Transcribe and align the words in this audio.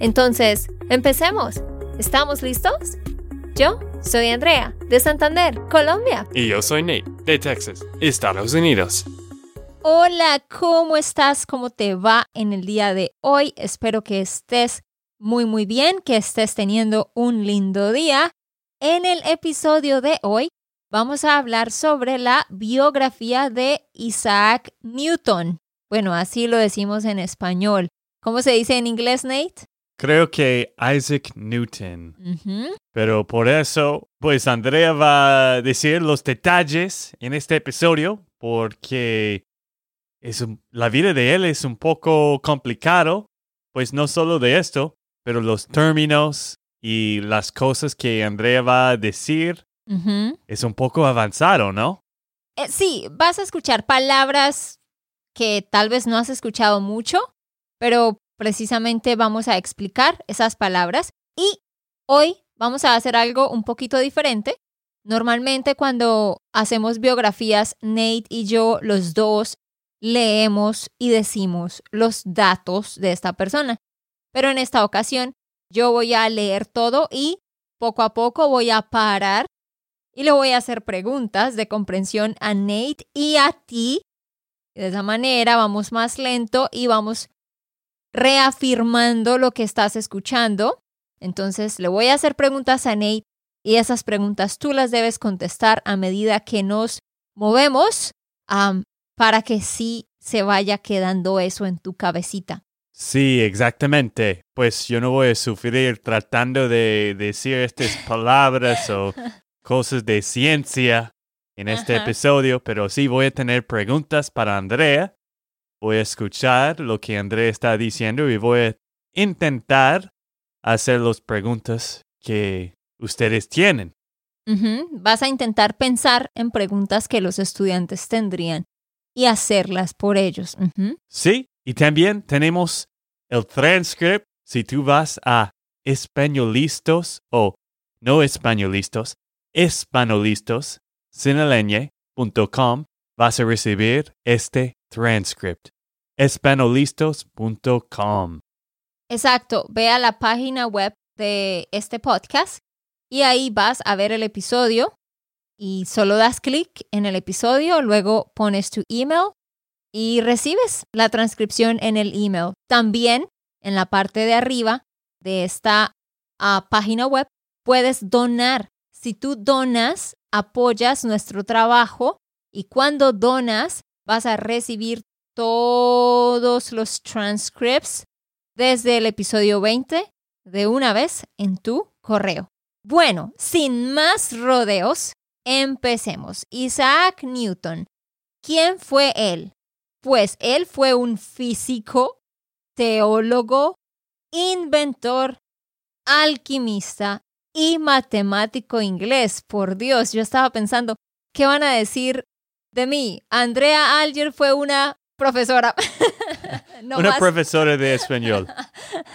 Entonces, 0.00 0.68
empecemos. 0.90 1.62
¿Estamos 1.98 2.42
listos? 2.42 2.98
Yo 3.54 3.78
soy 4.02 4.28
Andrea, 4.28 4.74
de 4.88 4.98
Santander, 5.00 5.60
Colombia. 5.70 6.26
Y 6.34 6.48
yo 6.48 6.60
soy 6.60 6.82
Nate, 6.82 7.04
de 7.24 7.38
Texas, 7.38 7.84
Estados 8.00 8.52
Unidos. 8.54 9.04
Hola, 9.82 10.42
¿cómo 10.48 10.96
estás? 10.96 11.46
¿Cómo 11.46 11.70
te 11.70 11.94
va 11.94 12.26
en 12.34 12.52
el 12.52 12.64
día 12.64 12.94
de 12.94 13.14
hoy? 13.20 13.52
Espero 13.56 14.02
que 14.02 14.20
estés 14.20 14.82
muy 15.18 15.44
muy 15.44 15.66
bien, 15.66 16.00
que 16.04 16.16
estés 16.16 16.54
teniendo 16.54 17.12
un 17.14 17.46
lindo 17.46 17.92
día. 17.92 18.32
En 18.80 19.04
el 19.04 19.20
episodio 19.24 20.00
de 20.00 20.18
hoy 20.22 20.48
vamos 20.90 21.24
a 21.24 21.38
hablar 21.38 21.70
sobre 21.70 22.18
la 22.18 22.46
biografía 22.50 23.50
de 23.50 23.86
Isaac 23.92 24.74
Newton. 24.82 25.58
Bueno, 25.88 26.12
así 26.12 26.46
lo 26.46 26.56
decimos 26.56 27.04
en 27.04 27.18
español. 27.18 27.88
¿Cómo 28.20 28.42
se 28.42 28.50
dice 28.52 28.78
en 28.78 28.86
inglés, 28.86 29.24
Nate? 29.24 29.66
Creo 30.04 30.30
que 30.30 30.74
Isaac 30.94 31.30
Newton. 31.34 32.14
Pero 32.92 33.26
por 33.26 33.48
eso, 33.48 34.10
pues 34.20 34.46
Andrea 34.46 34.92
va 34.92 35.54
a 35.54 35.62
decir 35.62 36.02
los 36.02 36.22
detalles 36.22 37.16
en 37.20 37.32
este 37.32 37.56
episodio 37.56 38.22
porque 38.38 39.46
es 40.20 40.44
la 40.70 40.90
vida 40.90 41.14
de 41.14 41.34
él 41.34 41.46
es 41.46 41.64
un 41.64 41.78
poco 41.78 42.38
complicado, 42.42 43.30
pues 43.72 43.94
no 43.94 44.06
solo 44.06 44.38
de 44.38 44.58
esto, 44.58 44.94
pero 45.24 45.40
los 45.40 45.68
términos 45.68 46.56
y 46.82 47.22
las 47.22 47.50
cosas 47.50 47.96
que 47.96 48.24
Andrea 48.24 48.60
va 48.60 48.90
a 48.90 48.96
decir 48.98 49.64
es 50.46 50.64
un 50.64 50.74
poco 50.74 51.06
avanzado, 51.06 51.72
¿no? 51.72 52.02
Eh, 52.58 52.68
sí, 52.68 53.06
vas 53.10 53.38
a 53.38 53.42
escuchar 53.42 53.86
palabras 53.86 54.80
que 55.34 55.66
tal 55.72 55.88
vez 55.88 56.06
no 56.06 56.18
has 56.18 56.28
escuchado 56.28 56.82
mucho, 56.82 57.20
pero 57.80 58.18
precisamente 58.36 59.16
vamos 59.16 59.48
a 59.48 59.56
explicar 59.56 60.24
esas 60.26 60.56
palabras. 60.56 61.10
Y 61.36 61.60
hoy 62.06 62.36
vamos 62.56 62.84
a 62.84 62.94
hacer 62.94 63.16
algo 63.16 63.50
un 63.50 63.64
poquito 63.64 63.98
diferente. 63.98 64.56
Normalmente 65.04 65.74
cuando 65.74 66.38
hacemos 66.52 66.98
biografías, 66.98 67.76
Nate 67.82 68.24
y 68.28 68.46
yo, 68.46 68.78
los 68.80 69.14
dos, 69.14 69.58
leemos 70.00 70.90
y 70.98 71.10
decimos 71.10 71.82
los 71.90 72.22
datos 72.24 72.96
de 73.00 73.12
esta 73.12 73.32
persona. 73.32 73.78
Pero 74.32 74.50
en 74.50 74.58
esta 74.58 74.84
ocasión, 74.84 75.32
yo 75.70 75.92
voy 75.92 76.14
a 76.14 76.28
leer 76.28 76.66
todo 76.66 77.08
y 77.10 77.38
poco 77.78 78.02
a 78.02 78.14
poco 78.14 78.48
voy 78.48 78.70
a 78.70 78.82
parar 78.82 79.46
y 80.14 80.22
le 80.22 80.32
voy 80.32 80.50
a 80.50 80.58
hacer 80.58 80.84
preguntas 80.84 81.56
de 81.56 81.68
comprensión 81.68 82.34
a 82.40 82.54
Nate 82.54 83.08
y 83.14 83.36
a 83.36 83.52
ti. 83.52 84.02
De 84.74 84.88
esa 84.88 85.02
manera 85.02 85.56
vamos 85.56 85.92
más 85.92 86.18
lento 86.18 86.68
y 86.72 86.86
vamos 86.86 87.28
reafirmando 88.14 89.36
lo 89.36 89.50
que 89.50 89.64
estás 89.64 89.96
escuchando. 89.96 90.78
Entonces 91.20 91.78
le 91.78 91.88
voy 91.88 92.06
a 92.06 92.14
hacer 92.14 92.36
preguntas 92.36 92.86
a 92.86 92.94
Nate 92.94 93.24
y 93.62 93.76
esas 93.76 94.04
preguntas 94.04 94.58
tú 94.58 94.72
las 94.72 94.90
debes 94.90 95.18
contestar 95.18 95.82
a 95.84 95.96
medida 95.96 96.40
que 96.40 96.62
nos 96.62 97.00
movemos 97.34 98.12
para 99.16 99.42
que 99.42 99.60
sí 99.60 100.06
se 100.20 100.42
vaya 100.42 100.78
quedando 100.78 101.40
eso 101.40 101.66
en 101.66 101.78
tu 101.78 101.94
cabecita. 101.94 102.62
Sí, 102.92 103.40
exactamente. 103.40 104.42
Pues 104.54 104.86
yo 104.86 105.00
no 105.00 105.10
voy 105.10 105.28
a 105.28 105.34
sufrir 105.34 105.98
tratando 105.98 106.68
de 106.68 107.16
decir 107.18 107.56
estas 107.56 107.96
palabras 108.08 108.88
o 108.90 109.12
cosas 109.62 110.04
de 110.04 110.22
ciencia 110.22 111.10
en 111.56 111.68
este 111.68 111.96
episodio, 111.96 112.62
pero 112.62 112.88
sí 112.88 113.08
voy 113.08 113.26
a 113.26 113.30
tener 113.30 113.66
preguntas 113.66 114.30
para 114.30 114.56
Andrea. 114.56 115.16
Voy 115.84 115.98
a 115.98 116.00
escuchar 116.00 116.80
lo 116.80 116.98
que 116.98 117.18
Andrea 117.18 117.50
está 117.50 117.76
diciendo 117.76 118.30
y 118.30 118.38
voy 118.38 118.60
a 118.60 118.76
intentar 119.12 120.14
hacer 120.62 120.98
las 120.98 121.20
preguntas 121.20 122.06
que 122.22 122.72
ustedes 122.98 123.50
tienen. 123.50 123.92
Vas 124.92 125.22
a 125.22 125.28
intentar 125.28 125.76
pensar 125.76 126.30
en 126.34 126.50
preguntas 126.50 127.06
que 127.06 127.20
los 127.20 127.38
estudiantes 127.38 128.08
tendrían 128.08 128.64
y 129.14 129.26
hacerlas 129.26 129.92
por 129.92 130.16
ellos. 130.16 130.56
Sí, 131.06 131.48
y 131.66 131.74
también 131.74 132.22
tenemos 132.22 132.88
el 133.28 133.44
transcript. 133.44 134.24
Si 134.42 134.64
tú 134.64 134.84
vas 134.84 135.20
a 135.22 135.50
españolistos 135.84 137.20
o 137.30 137.56
no 138.00 138.22
españolistos, 138.22 139.16
espanolistos, 139.52 140.78
vas 143.18 143.38
a 143.38 143.44
recibir 143.44 144.14
este 144.24 144.72
transcript. 144.88 145.73
espanolistos.com. 146.16 148.40
Exacto, 149.10 149.66
ve 149.68 149.88
a 149.88 149.98
la 149.98 150.18
página 150.18 150.66
web 150.66 150.94
de 151.16 151.68
este 151.72 151.98
podcast 151.98 152.58
y 153.10 153.22
ahí 153.22 153.50
vas 153.50 153.80
a 153.84 153.96
ver 153.96 154.12
el 154.12 154.22
episodio 154.22 154.94
y 155.58 155.84
solo 155.86 156.16
das 156.16 156.40
clic 156.40 156.86
en 156.90 157.06
el 157.06 157.16
episodio, 157.16 157.82
luego 157.82 158.32
pones 158.34 158.70
tu 158.70 158.82
email 158.88 159.30
y 159.92 160.20
recibes 160.20 160.84
la 160.92 161.08
transcripción 161.08 161.78
en 161.80 161.96
el 161.96 162.12
email. 162.14 162.54
También 162.68 163.28
en 163.62 163.74
la 163.74 163.86
parte 163.86 164.20
de 164.20 164.34
arriba 164.34 164.84
de 165.20 165.44
esta 165.44 165.92
ah, 166.40 166.66
página 166.70 167.06
web 167.06 167.26
puedes 167.64 168.10
donar 168.10 168.68
si 168.92 169.12
tú 169.12 169.36
donas, 169.36 170.16
apoyas 170.32 171.04
nuestro 171.04 171.44
trabajo 171.44 172.18
y 172.50 172.64
cuando 172.64 173.12
donas 173.12 173.82
vas 174.06 174.24
a 174.24 174.36
recibir 174.36 175.02
todos 175.34 176.72
los 176.72 177.02
transcripts 177.02 178.04
desde 178.56 178.98
el 178.98 179.06
episodio 179.06 179.60
20 179.60 180.10
de 180.44 180.66
una 180.66 180.92
vez 180.92 181.24
en 181.38 181.56
tu 181.56 181.88
correo. 182.00 182.48
Bueno, 182.84 183.32
sin 183.36 183.92
más 183.92 184.38
rodeos, 184.38 185.12
empecemos. 185.44 186.44
Isaac 186.50 187.24
Newton. 187.24 187.86
¿Quién 188.42 188.78
fue 188.78 189.12
él? 189.16 189.52
Pues 190.02 190.36
él 190.38 190.66
fue 190.66 190.94
un 190.94 191.16
físico, 191.16 192.18
teólogo, 192.76 193.76
inventor, 194.32 195.38
alquimista 196.06 197.22
y 197.54 197.78
matemático 197.78 198.82
inglés. 198.82 199.42
Por 199.46 199.76
Dios, 199.76 200.12
yo 200.12 200.20
estaba 200.20 200.50
pensando, 200.50 200.96
¿qué 201.32 201.46
van 201.46 201.62
a 201.62 201.72
decir 201.72 202.24
de 202.72 202.86
mí? 202.86 203.22
Andrea 203.30 204.00
Alger 204.00 204.32
fue 204.32 204.52
una 204.52 204.98
profesora. 205.24 205.74
una 206.82 207.16
profesora 207.16 207.78
de 207.78 207.94
español. 207.94 208.46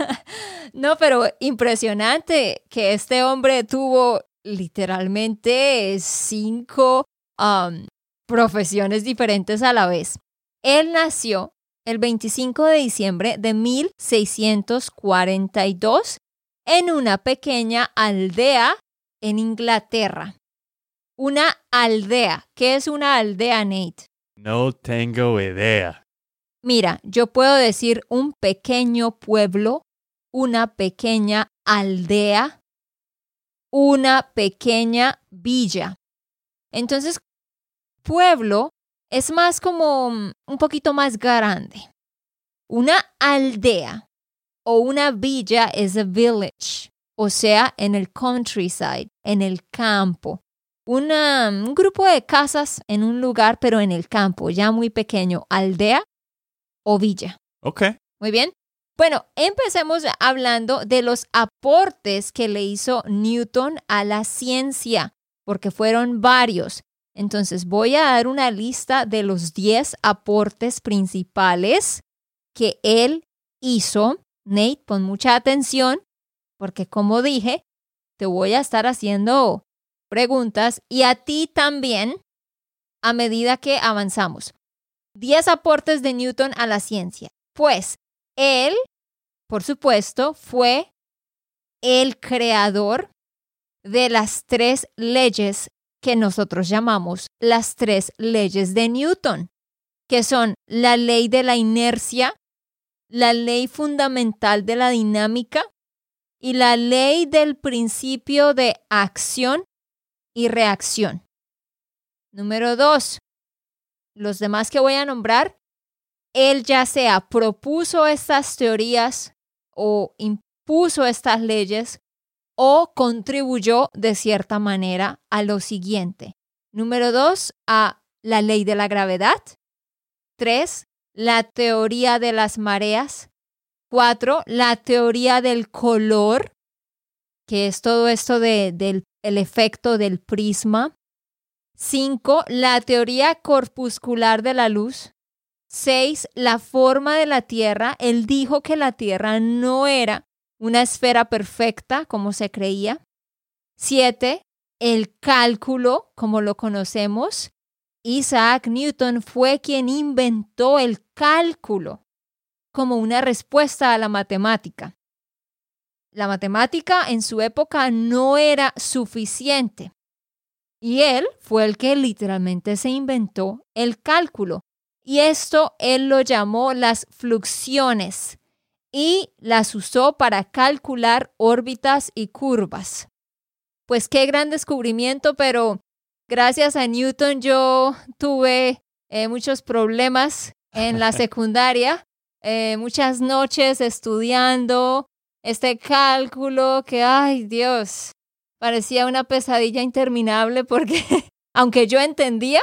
no, 0.73 0.95
pero 0.97 1.25
impresionante 1.39 2.63
que 2.69 2.93
este 2.93 3.23
hombre 3.23 3.63
tuvo 3.63 4.21
literalmente 4.43 5.97
cinco 5.99 7.05
um, 7.37 7.85
profesiones 8.27 9.03
diferentes 9.03 9.61
a 9.61 9.71
la 9.71 9.85
vez. 9.85 10.17
Él 10.63 10.93
nació 10.93 11.53
el 11.85 11.99
25 11.99 12.65
de 12.65 12.77
diciembre 12.77 13.35
de 13.37 13.53
1642 13.53 16.17
en 16.65 16.89
una 16.91 17.19
pequeña 17.19 17.91
aldea 17.95 18.75
en 19.21 19.37
Inglaterra. 19.37 20.33
Una 21.17 21.55
aldea. 21.71 22.45
¿Qué 22.55 22.73
es 22.75 22.87
una 22.87 23.17
aldea, 23.17 23.63
Nate? 23.63 24.08
No 24.41 24.71
tengo 24.71 25.41
idea. 25.41 26.07
Mira, 26.63 27.01
yo 27.03 27.27
puedo 27.27 27.55
decir 27.55 28.05
un 28.07 28.31
pequeño 28.31 29.19
pueblo, 29.19 29.81
una 30.33 30.75
pequeña 30.75 31.49
aldea, 31.65 32.61
una 33.69 34.31
pequeña 34.33 35.21
villa. 35.29 35.97
Entonces, 36.71 37.19
pueblo 38.01 38.69
es 39.11 39.29
más 39.29 39.59
como 39.59 40.09
mm, 40.09 40.31
un 40.47 40.57
poquito 40.57 40.93
más 40.93 41.19
grande. 41.19 41.91
Una 42.69 42.97
aldea 43.19 44.07
o 44.65 44.79
una 44.79 45.11
villa 45.11 45.65
es 45.65 45.97
a 45.97 46.05
village, 46.05 46.91
o 47.17 47.29
sea, 47.29 47.73
en 47.75 47.93
el 47.93 48.09
countryside, 48.13 49.09
en 49.21 49.41
el 49.41 49.67
campo. 49.69 50.39
Un 50.97 51.75
grupo 51.75 52.05
de 52.05 52.25
casas 52.25 52.81
en 52.87 53.03
un 53.03 53.21
lugar, 53.21 53.59
pero 53.59 53.79
en 53.79 53.91
el 53.91 54.07
campo, 54.07 54.49
ya 54.49 54.71
muy 54.71 54.89
pequeño, 54.89 55.45
aldea 55.49 56.03
o 56.83 56.97
villa. 56.97 57.37
Ok. 57.63 57.83
Muy 58.19 58.31
bien. 58.31 58.51
Bueno, 58.97 59.27
empecemos 59.35 60.03
hablando 60.19 60.83
de 60.85 61.01
los 61.01 61.27
aportes 61.31 62.31
que 62.31 62.47
le 62.47 62.63
hizo 62.63 63.03
Newton 63.07 63.77
a 63.87 64.03
la 64.03 64.23
ciencia, 64.23 65.13
porque 65.45 65.71
fueron 65.71 66.21
varios. 66.21 66.81
Entonces 67.15 67.65
voy 67.65 67.95
a 67.95 68.03
dar 68.03 68.27
una 68.27 68.51
lista 68.51 69.05
de 69.05 69.23
los 69.23 69.53
10 69.53 69.95
aportes 70.01 70.81
principales 70.81 72.01
que 72.55 72.79
él 72.83 73.23
hizo. 73.61 74.17
Nate, 74.45 74.81
pon 74.85 75.03
mucha 75.03 75.35
atención, 75.35 76.01
porque 76.57 76.87
como 76.87 77.21
dije, 77.21 77.63
te 78.17 78.25
voy 78.25 78.53
a 78.53 78.59
estar 78.59 78.85
haciendo 78.87 79.63
preguntas 80.09 80.81
y 80.89 81.03
a 81.03 81.15
ti 81.15 81.49
también 81.53 82.21
a 83.01 83.13
medida 83.13 83.57
que 83.57 83.77
avanzamos. 83.77 84.53
10 85.15 85.47
aportes 85.47 86.01
de 86.01 86.13
Newton 86.13 86.51
a 86.57 86.67
la 86.67 86.79
ciencia. 86.79 87.29
Pues 87.53 87.97
él, 88.35 88.75
por 89.47 89.63
supuesto, 89.63 90.33
fue 90.33 90.91
el 91.81 92.19
creador 92.19 93.11
de 93.83 94.09
las 94.09 94.45
tres 94.45 94.87
leyes 94.97 95.69
que 96.01 96.15
nosotros 96.15 96.69
llamamos 96.69 97.27
las 97.39 97.75
tres 97.75 98.11
leyes 98.17 98.73
de 98.73 98.89
Newton, 98.89 99.49
que 100.07 100.23
son 100.23 100.55
la 100.67 100.97
ley 100.97 101.27
de 101.27 101.43
la 101.43 101.55
inercia, 101.55 102.33
la 103.09 103.33
ley 103.33 103.67
fundamental 103.67 104.65
de 104.65 104.75
la 104.75 104.89
dinámica 104.89 105.63
y 106.39 106.53
la 106.53 106.77
ley 106.77 107.25
del 107.25 107.57
principio 107.57 108.53
de 108.53 108.75
acción 108.89 109.65
y 110.39 110.47
reacción. 110.47 111.21
Número 112.31 112.77
dos, 112.77 113.19
los 114.15 114.39
demás 114.39 114.71
que 114.71 114.79
voy 114.79 114.93
a 114.93 115.03
nombrar, 115.03 115.59
él 116.33 116.63
ya 116.63 116.85
sea 116.85 117.27
propuso 117.27 118.07
estas 118.07 118.55
teorías 118.55 119.33
o 119.75 120.15
impuso 120.17 121.05
estas 121.05 121.41
leyes 121.41 121.99
o 122.55 122.93
contribuyó 122.95 123.89
de 123.93 124.15
cierta 124.15 124.59
manera 124.59 125.19
a 125.29 125.43
lo 125.43 125.59
siguiente. 125.59 126.37
Número 126.71 127.11
dos, 127.11 127.53
a 127.67 128.01
la 128.23 128.41
ley 128.41 128.63
de 128.63 128.75
la 128.75 128.87
gravedad. 128.87 129.41
Tres, 130.37 130.87
la 131.13 131.43
teoría 131.43 132.17
de 132.17 132.31
las 132.31 132.57
mareas. 132.57 133.29
Cuatro, 133.89 134.43
la 134.45 134.77
teoría 134.77 135.41
del 135.41 135.69
color, 135.69 136.55
que 137.49 137.65
es 137.65 137.81
todo 137.81 138.07
esto 138.07 138.39
de, 138.39 138.71
del 138.71 139.05
el 139.23 139.39
efecto 139.39 139.97
del 139.97 140.19
prisma. 140.19 140.95
Cinco, 141.75 142.43
la 142.47 142.79
teoría 142.79 143.33
corpuscular 143.33 144.43
de 144.43 144.53
la 144.53 144.69
luz. 144.69 145.15
Seis, 145.67 146.27
la 146.35 146.59
forma 146.59 147.17
de 147.17 147.25
la 147.25 147.41
Tierra. 147.41 147.95
Él 147.97 148.27
dijo 148.27 148.61
que 148.61 148.75
la 148.75 148.91
Tierra 148.91 149.39
no 149.39 149.87
era 149.87 150.27
una 150.59 150.83
esfera 150.83 151.25
perfecta 151.25 152.05
como 152.05 152.33
se 152.33 152.51
creía. 152.51 153.03
Siete, 153.75 154.43
el 154.79 155.17
cálculo 155.19 156.11
como 156.13 156.41
lo 156.41 156.55
conocemos. 156.55 157.51
Isaac 158.03 158.67
Newton 158.67 159.23
fue 159.23 159.59
quien 159.59 159.89
inventó 159.89 160.77
el 160.77 161.03
cálculo 161.15 162.05
como 162.71 162.97
una 162.97 163.21
respuesta 163.21 163.95
a 163.95 163.97
la 163.97 164.07
matemática. 164.07 164.98
La 166.11 166.27
matemática 166.27 167.09
en 167.09 167.21
su 167.21 167.41
época 167.41 167.91
no 167.91 168.37
era 168.37 168.73
suficiente. 168.75 169.91
Y 170.81 171.01
él 171.01 171.27
fue 171.39 171.65
el 171.65 171.77
que 171.77 171.95
literalmente 171.95 172.77
se 172.77 172.89
inventó 172.89 173.65
el 173.75 174.01
cálculo. 174.01 174.61
Y 175.03 175.19
esto 175.19 175.75
él 175.79 176.09
lo 176.09 176.21
llamó 176.21 176.73
las 176.73 177.05
fluxiones 177.09 178.37
y 178.91 179.29
las 179.37 179.75
usó 179.75 180.17
para 180.17 180.45
calcular 180.45 181.31
órbitas 181.37 182.11
y 182.15 182.27
curvas. 182.29 183.07
Pues 183.85 184.07
qué 184.07 184.25
gran 184.25 184.49
descubrimiento, 184.49 185.35
pero 185.35 185.81
gracias 186.27 186.75
a 186.75 186.87
Newton 186.87 187.41
yo 187.41 187.95
tuve 188.17 188.81
eh, 189.09 189.27
muchos 189.27 189.61
problemas 189.61 190.53
en 190.71 190.99
la 190.99 191.11
secundaria, 191.11 192.05
eh, 192.41 192.77
muchas 192.77 193.19
noches 193.21 193.81
estudiando 193.81 195.07
este 195.43 195.77
cálculo 195.77 196.83
que, 196.85 197.03
ay 197.03 197.43
Dios, 197.43 198.11
parecía 198.59 199.07
una 199.07 199.23
pesadilla 199.23 199.81
interminable 199.81 200.63
porque 200.63 201.03
aunque 201.53 201.87
yo 201.87 201.99
entendía, 201.99 202.61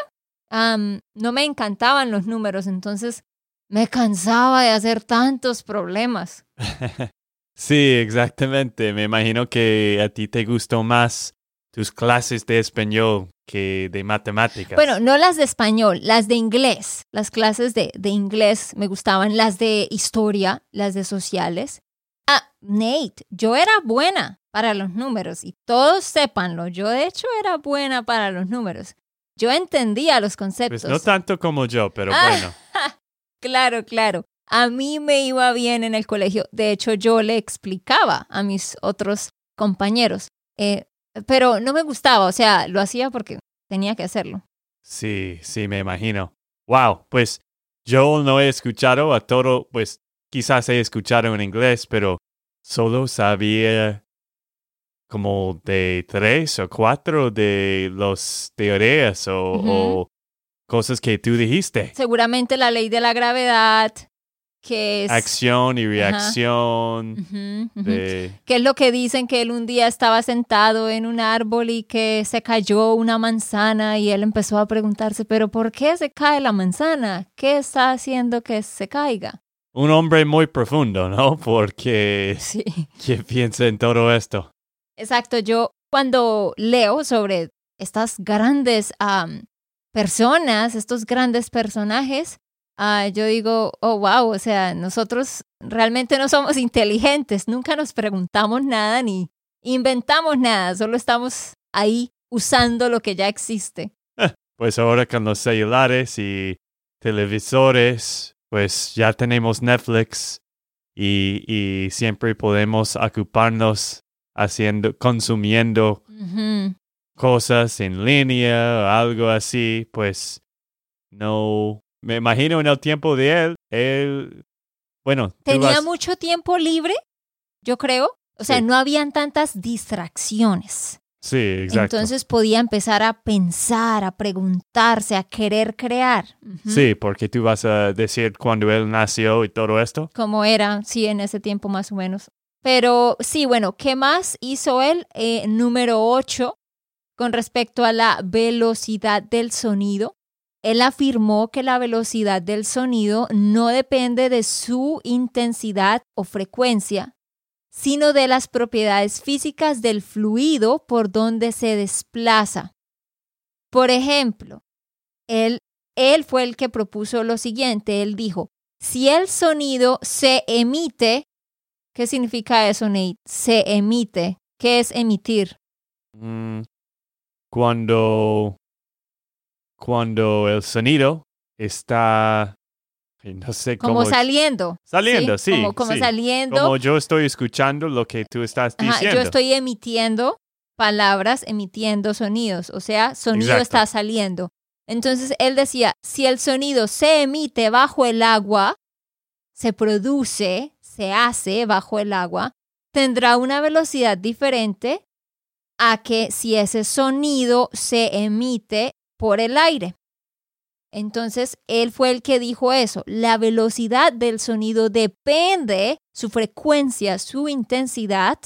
no 0.50 1.32
me 1.32 1.44
encantaban 1.44 2.10
los 2.10 2.26
números, 2.26 2.66
entonces 2.66 3.24
me 3.68 3.88
cansaba 3.88 4.62
de 4.62 4.70
hacer 4.70 5.02
tantos 5.02 5.62
problemas. 5.62 6.44
sí, 7.54 7.94
exactamente. 7.94 8.92
Me 8.92 9.04
imagino 9.04 9.48
que 9.48 10.00
a 10.02 10.08
ti 10.08 10.28
te 10.28 10.44
gustó 10.44 10.82
más 10.82 11.34
tus 11.72 11.90
clases 11.90 12.46
de 12.46 12.58
español 12.58 13.28
que 13.46 13.88
de 13.92 14.02
matemáticas. 14.04 14.76
Bueno, 14.76 14.98
no 15.00 15.18
las 15.18 15.36
de 15.36 15.44
español, 15.44 16.00
las 16.02 16.28
de 16.28 16.36
inglés. 16.36 17.02
Las 17.12 17.30
clases 17.30 17.74
de, 17.74 17.90
de 17.94 18.08
inglés 18.08 18.72
me 18.76 18.86
gustaban, 18.86 19.36
las 19.36 19.58
de 19.58 19.88
historia, 19.90 20.62
las 20.70 20.94
de 20.94 21.04
sociales. 21.04 21.82
Ah, 22.28 22.52
Nate, 22.60 23.26
yo 23.30 23.54
era 23.56 23.72
buena 23.84 24.40
para 24.50 24.74
los 24.74 24.90
números 24.90 25.44
y 25.44 25.54
todos 25.64 26.04
sépanlo, 26.04 26.68
yo 26.68 26.88
de 26.88 27.06
hecho 27.06 27.26
era 27.40 27.58
buena 27.58 28.04
para 28.04 28.30
los 28.30 28.48
números. 28.48 28.96
Yo 29.38 29.52
entendía 29.52 30.18
los 30.20 30.36
conceptos. 30.36 30.82
Pues 30.82 30.90
no 30.92 30.98
tanto 30.98 31.38
como 31.38 31.66
yo, 31.66 31.92
pero 31.92 32.12
ah, 32.14 32.28
bueno. 32.28 32.54
Claro, 33.40 33.84
claro. 33.84 34.24
A 34.48 34.68
mí 34.70 34.98
me 34.98 35.26
iba 35.26 35.52
bien 35.52 35.84
en 35.84 35.94
el 35.94 36.06
colegio. 36.06 36.46
De 36.52 36.70
hecho, 36.70 36.94
yo 36.94 37.20
le 37.22 37.36
explicaba 37.36 38.26
a 38.30 38.42
mis 38.42 38.76
otros 38.80 39.30
compañeros, 39.56 40.28
eh, 40.56 40.86
pero 41.26 41.60
no 41.60 41.72
me 41.72 41.82
gustaba, 41.82 42.26
o 42.26 42.32
sea, 42.32 42.66
lo 42.66 42.80
hacía 42.80 43.10
porque 43.10 43.38
tenía 43.68 43.94
que 43.94 44.04
hacerlo. 44.04 44.42
Sí, 44.82 45.38
sí, 45.42 45.68
me 45.68 45.78
imagino. 45.78 46.32
Wow, 46.66 47.06
pues 47.08 47.40
yo 47.84 48.22
no 48.22 48.40
he 48.40 48.48
escuchado 48.48 49.12
a 49.14 49.20
todo, 49.20 49.68
pues 49.70 50.00
quizás 50.30 50.68
he 50.68 50.80
escuchado 50.80 51.34
en 51.34 51.40
inglés, 51.40 51.86
pero 51.86 52.18
solo 52.62 53.06
sabía 53.06 54.04
como 55.08 55.60
de 55.64 56.04
tres 56.08 56.58
o 56.58 56.68
cuatro 56.68 57.30
de 57.30 57.88
los 57.92 58.50
teorías 58.56 59.26
o 59.28 60.08
cosas 60.66 61.00
que 61.00 61.18
tú 61.18 61.36
dijiste. 61.36 61.92
Seguramente 61.94 62.56
la 62.56 62.70
ley 62.70 62.88
de 62.88 63.00
la 63.00 63.12
gravedad, 63.12 63.92
que 64.60 65.04
es... 65.04 65.12
Acción 65.12 65.78
y 65.78 65.86
reacción. 65.86 67.14
¿Qué 68.44 68.56
es 68.56 68.60
lo 68.60 68.74
que 68.74 68.90
dicen? 68.90 69.28
Que 69.28 69.42
él 69.42 69.52
un 69.52 69.64
día 69.66 69.86
estaba 69.86 70.22
sentado 70.22 70.90
en 70.90 71.06
un 71.06 71.20
árbol 71.20 71.70
y 71.70 71.84
que 71.84 72.24
se 72.26 72.42
cayó 72.42 72.94
una 72.94 73.16
manzana 73.16 73.98
y 73.98 74.10
él 74.10 74.24
empezó 74.24 74.58
a 74.58 74.66
preguntarse, 74.66 75.24
pero 75.24 75.48
¿por 75.48 75.70
qué 75.70 75.96
se 75.96 76.10
cae 76.10 76.40
la 76.40 76.50
manzana? 76.50 77.30
¿Qué 77.36 77.58
está 77.58 77.92
haciendo 77.92 78.42
que 78.42 78.62
se 78.64 78.88
caiga? 78.88 79.44
Un 79.76 79.90
hombre 79.90 80.24
muy 80.24 80.46
profundo, 80.46 81.10
¿no? 81.10 81.36
Porque... 81.44 82.36
Sí. 82.40 82.64
¿Quién 83.04 83.24
piensa 83.24 83.66
en 83.66 83.76
todo 83.76 84.10
esto? 84.10 84.50
Exacto, 84.96 85.38
yo 85.38 85.72
cuando 85.92 86.54
leo 86.56 87.04
sobre 87.04 87.50
estas 87.78 88.16
grandes 88.18 88.94
personas, 89.92 90.74
estos 90.74 91.04
grandes 91.04 91.50
personajes, 91.50 92.38
ah, 92.78 93.08
yo 93.08 93.26
digo, 93.26 93.72
oh, 93.82 93.98
wow, 93.98 94.30
o 94.30 94.38
sea, 94.38 94.72
nosotros 94.72 95.44
realmente 95.60 96.16
no 96.16 96.30
somos 96.30 96.56
inteligentes, 96.56 97.46
nunca 97.46 97.76
nos 97.76 97.92
preguntamos 97.92 98.64
nada 98.64 99.02
ni 99.02 99.28
inventamos 99.62 100.38
nada, 100.38 100.74
solo 100.74 100.96
estamos 100.96 101.52
ahí 101.74 102.08
usando 102.32 102.88
lo 102.88 103.00
que 103.00 103.14
ya 103.14 103.28
existe. 103.28 103.92
Pues 104.58 104.78
ahora 104.78 105.04
con 105.04 105.24
los 105.24 105.38
celulares 105.38 106.18
y 106.18 106.56
televisores, 107.02 108.35
pues 108.56 108.94
ya 108.94 109.12
tenemos 109.12 109.60
Netflix 109.60 110.40
y, 110.96 111.44
y 111.46 111.90
siempre 111.90 112.34
podemos 112.34 112.96
ocuparnos 112.96 114.02
haciendo, 114.34 114.96
consumiendo 114.96 116.02
cosas 117.14 117.78
en 117.80 118.02
línea 118.06 118.56
o 118.56 118.86
algo 118.86 119.28
así, 119.28 119.86
pues 119.92 120.42
no, 121.10 121.82
me 122.00 122.16
imagino 122.16 122.58
en 122.58 122.66
el 122.66 122.80
tiempo 122.80 123.14
de 123.14 123.44
él, 123.44 123.56
él, 123.70 124.46
bueno. 125.04 125.34
Tenía 125.42 125.82
mucho 125.82 126.16
tiempo 126.16 126.56
libre, 126.56 126.94
yo 127.60 127.76
creo, 127.76 128.16
o 128.38 128.44
sea, 128.44 128.62
no 128.62 128.74
habían 128.74 129.12
tantas 129.12 129.60
distracciones. 129.60 131.02
Sí, 131.26 131.36
exacto. 131.64 131.96
Entonces 131.96 132.24
podía 132.24 132.60
empezar 132.60 133.02
a 133.02 133.12
pensar, 133.24 134.04
a 134.04 134.16
preguntarse, 134.16 135.16
a 135.16 135.24
querer 135.24 135.74
crear. 135.74 136.24
Sí, 136.64 136.94
porque 136.94 137.28
tú 137.28 137.42
vas 137.42 137.64
a 137.64 137.92
decir 137.92 138.38
cuándo 138.38 138.70
él 138.70 138.88
nació 138.88 139.42
y 139.42 139.48
todo 139.48 139.80
esto. 139.80 140.08
Como 140.14 140.44
era, 140.44 140.82
sí, 140.84 141.06
en 141.06 141.18
ese 141.18 141.40
tiempo 141.40 141.68
más 141.68 141.90
o 141.90 141.96
menos. 141.96 142.30
Pero 142.62 143.16
sí, 143.18 143.44
bueno, 143.44 143.76
¿qué 143.76 143.96
más 143.96 144.36
hizo 144.40 144.82
él? 144.82 145.08
Eh, 145.14 145.46
número 145.48 146.00
8, 146.04 146.58
con 147.16 147.32
respecto 147.32 147.84
a 147.84 147.92
la 147.92 148.20
velocidad 148.22 149.20
del 149.20 149.50
sonido. 149.50 150.14
él 150.62 150.82
afirmó 150.82 151.48
que 151.48 151.62
la 151.62 151.78
velocidad 151.78 152.40
del 152.42 152.64
sonido 152.64 153.28
no 153.32 153.68
depende 153.68 154.28
de 154.28 154.42
su 154.42 155.00
intensidad 155.04 156.02
o 156.16 156.24
frecuencia, 156.24 157.15
sino 157.76 158.14
de 158.14 158.26
las 158.26 158.48
propiedades 158.48 159.20
físicas 159.20 159.82
del 159.82 160.00
fluido 160.00 160.86
por 160.86 161.12
donde 161.12 161.52
se 161.52 161.76
desplaza. 161.76 162.72
Por 163.70 163.90
ejemplo, 163.90 164.62
él, 165.28 165.58
él 165.94 166.24
fue 166.24 166.42
el 166.44 166.56
que 166.56 166.70
propuso 166.70 167.22
lo 167.22 167.36
siguiente, 167.36 168.02
él 168.02 168.16
dijo, 168.16 168.48
si 168.80 169.08
el 169.08 169.28
sonido 169.28 169.98
se 170.00 170.42
emite, 170.46 171.24
¿qué 171.94 172.06
significa 172.06 172.68
eso, 172.68 172.88
Nate? 172.88 173.16
Se 173.26 173.62
emite. 173.76 174.38
¿Qué 174.58 174.80
es 174.80 174.90
emitir? 174.92 175.58
Mm, 176.14 176.62
cuando, 177.50 178.56
cuando 179.78 180.48
el 180.48 180.62
sonido 180.62 181.24
está, 181.58 182.54
no 183.34 183.52
sé 183.52 183.78
cómo. 183.78 183.94
Como 183.94 184.06
saliendo. 184.08 184.78
Saliendo, 184.84 185.38
sí. 185.38 185.52
Como, 185.74 185.92
sí. 185.92 185.98
saliendo. 185.98 186.62
Como 186.62 186.76
yo 186.76 186.96
estoy 186.96 187.24
escuchando 187.24 187.88
lo 187.88 188.06
que 188.06 188.24
tú 188.24 188.42
estás 188.42 188.74
Ajá, 188.78 188.92
diciendo. 188.92 189.16
yo 189.16 189.22
estoy 189.22 189.52
emitiendo 189.52 190.38
palabras, 190.76 191.44
emitiendo 191.46 192.14
sonidos, 192.14 192.70
o 192.70 192.80
sea, 192.80 193.14
sonido 193.14 193.52
Exacto. 193.52 193.62
está 193.62 193.86
saliendo. 193.86 194.50
Entonces 194.86 195.34
él 195.38 195.56
decía, 195.56 195.94
si 196.02 196.26
el 196.26 196.38
sonido 196.38 196.86
se 196.86 197.22
emite 197.22 197.70
bajo 197.70 198.06
el 198.06 198.22
agua, 198.22 198.76
se 199.52 199.72
produce, 199.72 200.76
se 200.80 201.12
hace 201.12 201.66
bajo 201.66 201.98
el 201.98 202.12
agua, 202.12 202.52
tendrá 202.92 203.36
una 203.36 203.60
velocidad 203.60 204.16
diferente 204.16 205.04
a 205.78 206.02
que 206.02 206.30
si 206.30 206.56
ese 206.56 206.84
sonido 206.84 207.68
se 207.72 208.24
emite 208.24 208.92
por 209.18 209.40
el 209.40 209.56
aire. 209.58 209.96
Entonces, 210.96 211.58
él 211.66 211.92
fue 211.92 212.10
el 212.10 212.22
que 212.22 212.38
dijo 212.38 212.72
eso. 212.72 213.02
La 213.04 213.36
velocidad 213.36 214.14
del 214.14 214.40
sonido 214.40 214.88
depende, 214.88 215.98
su 216.14 216.30
frecuencia, 216.30 217.18
su 217.18 217.50
intensidad, 217.50 218.38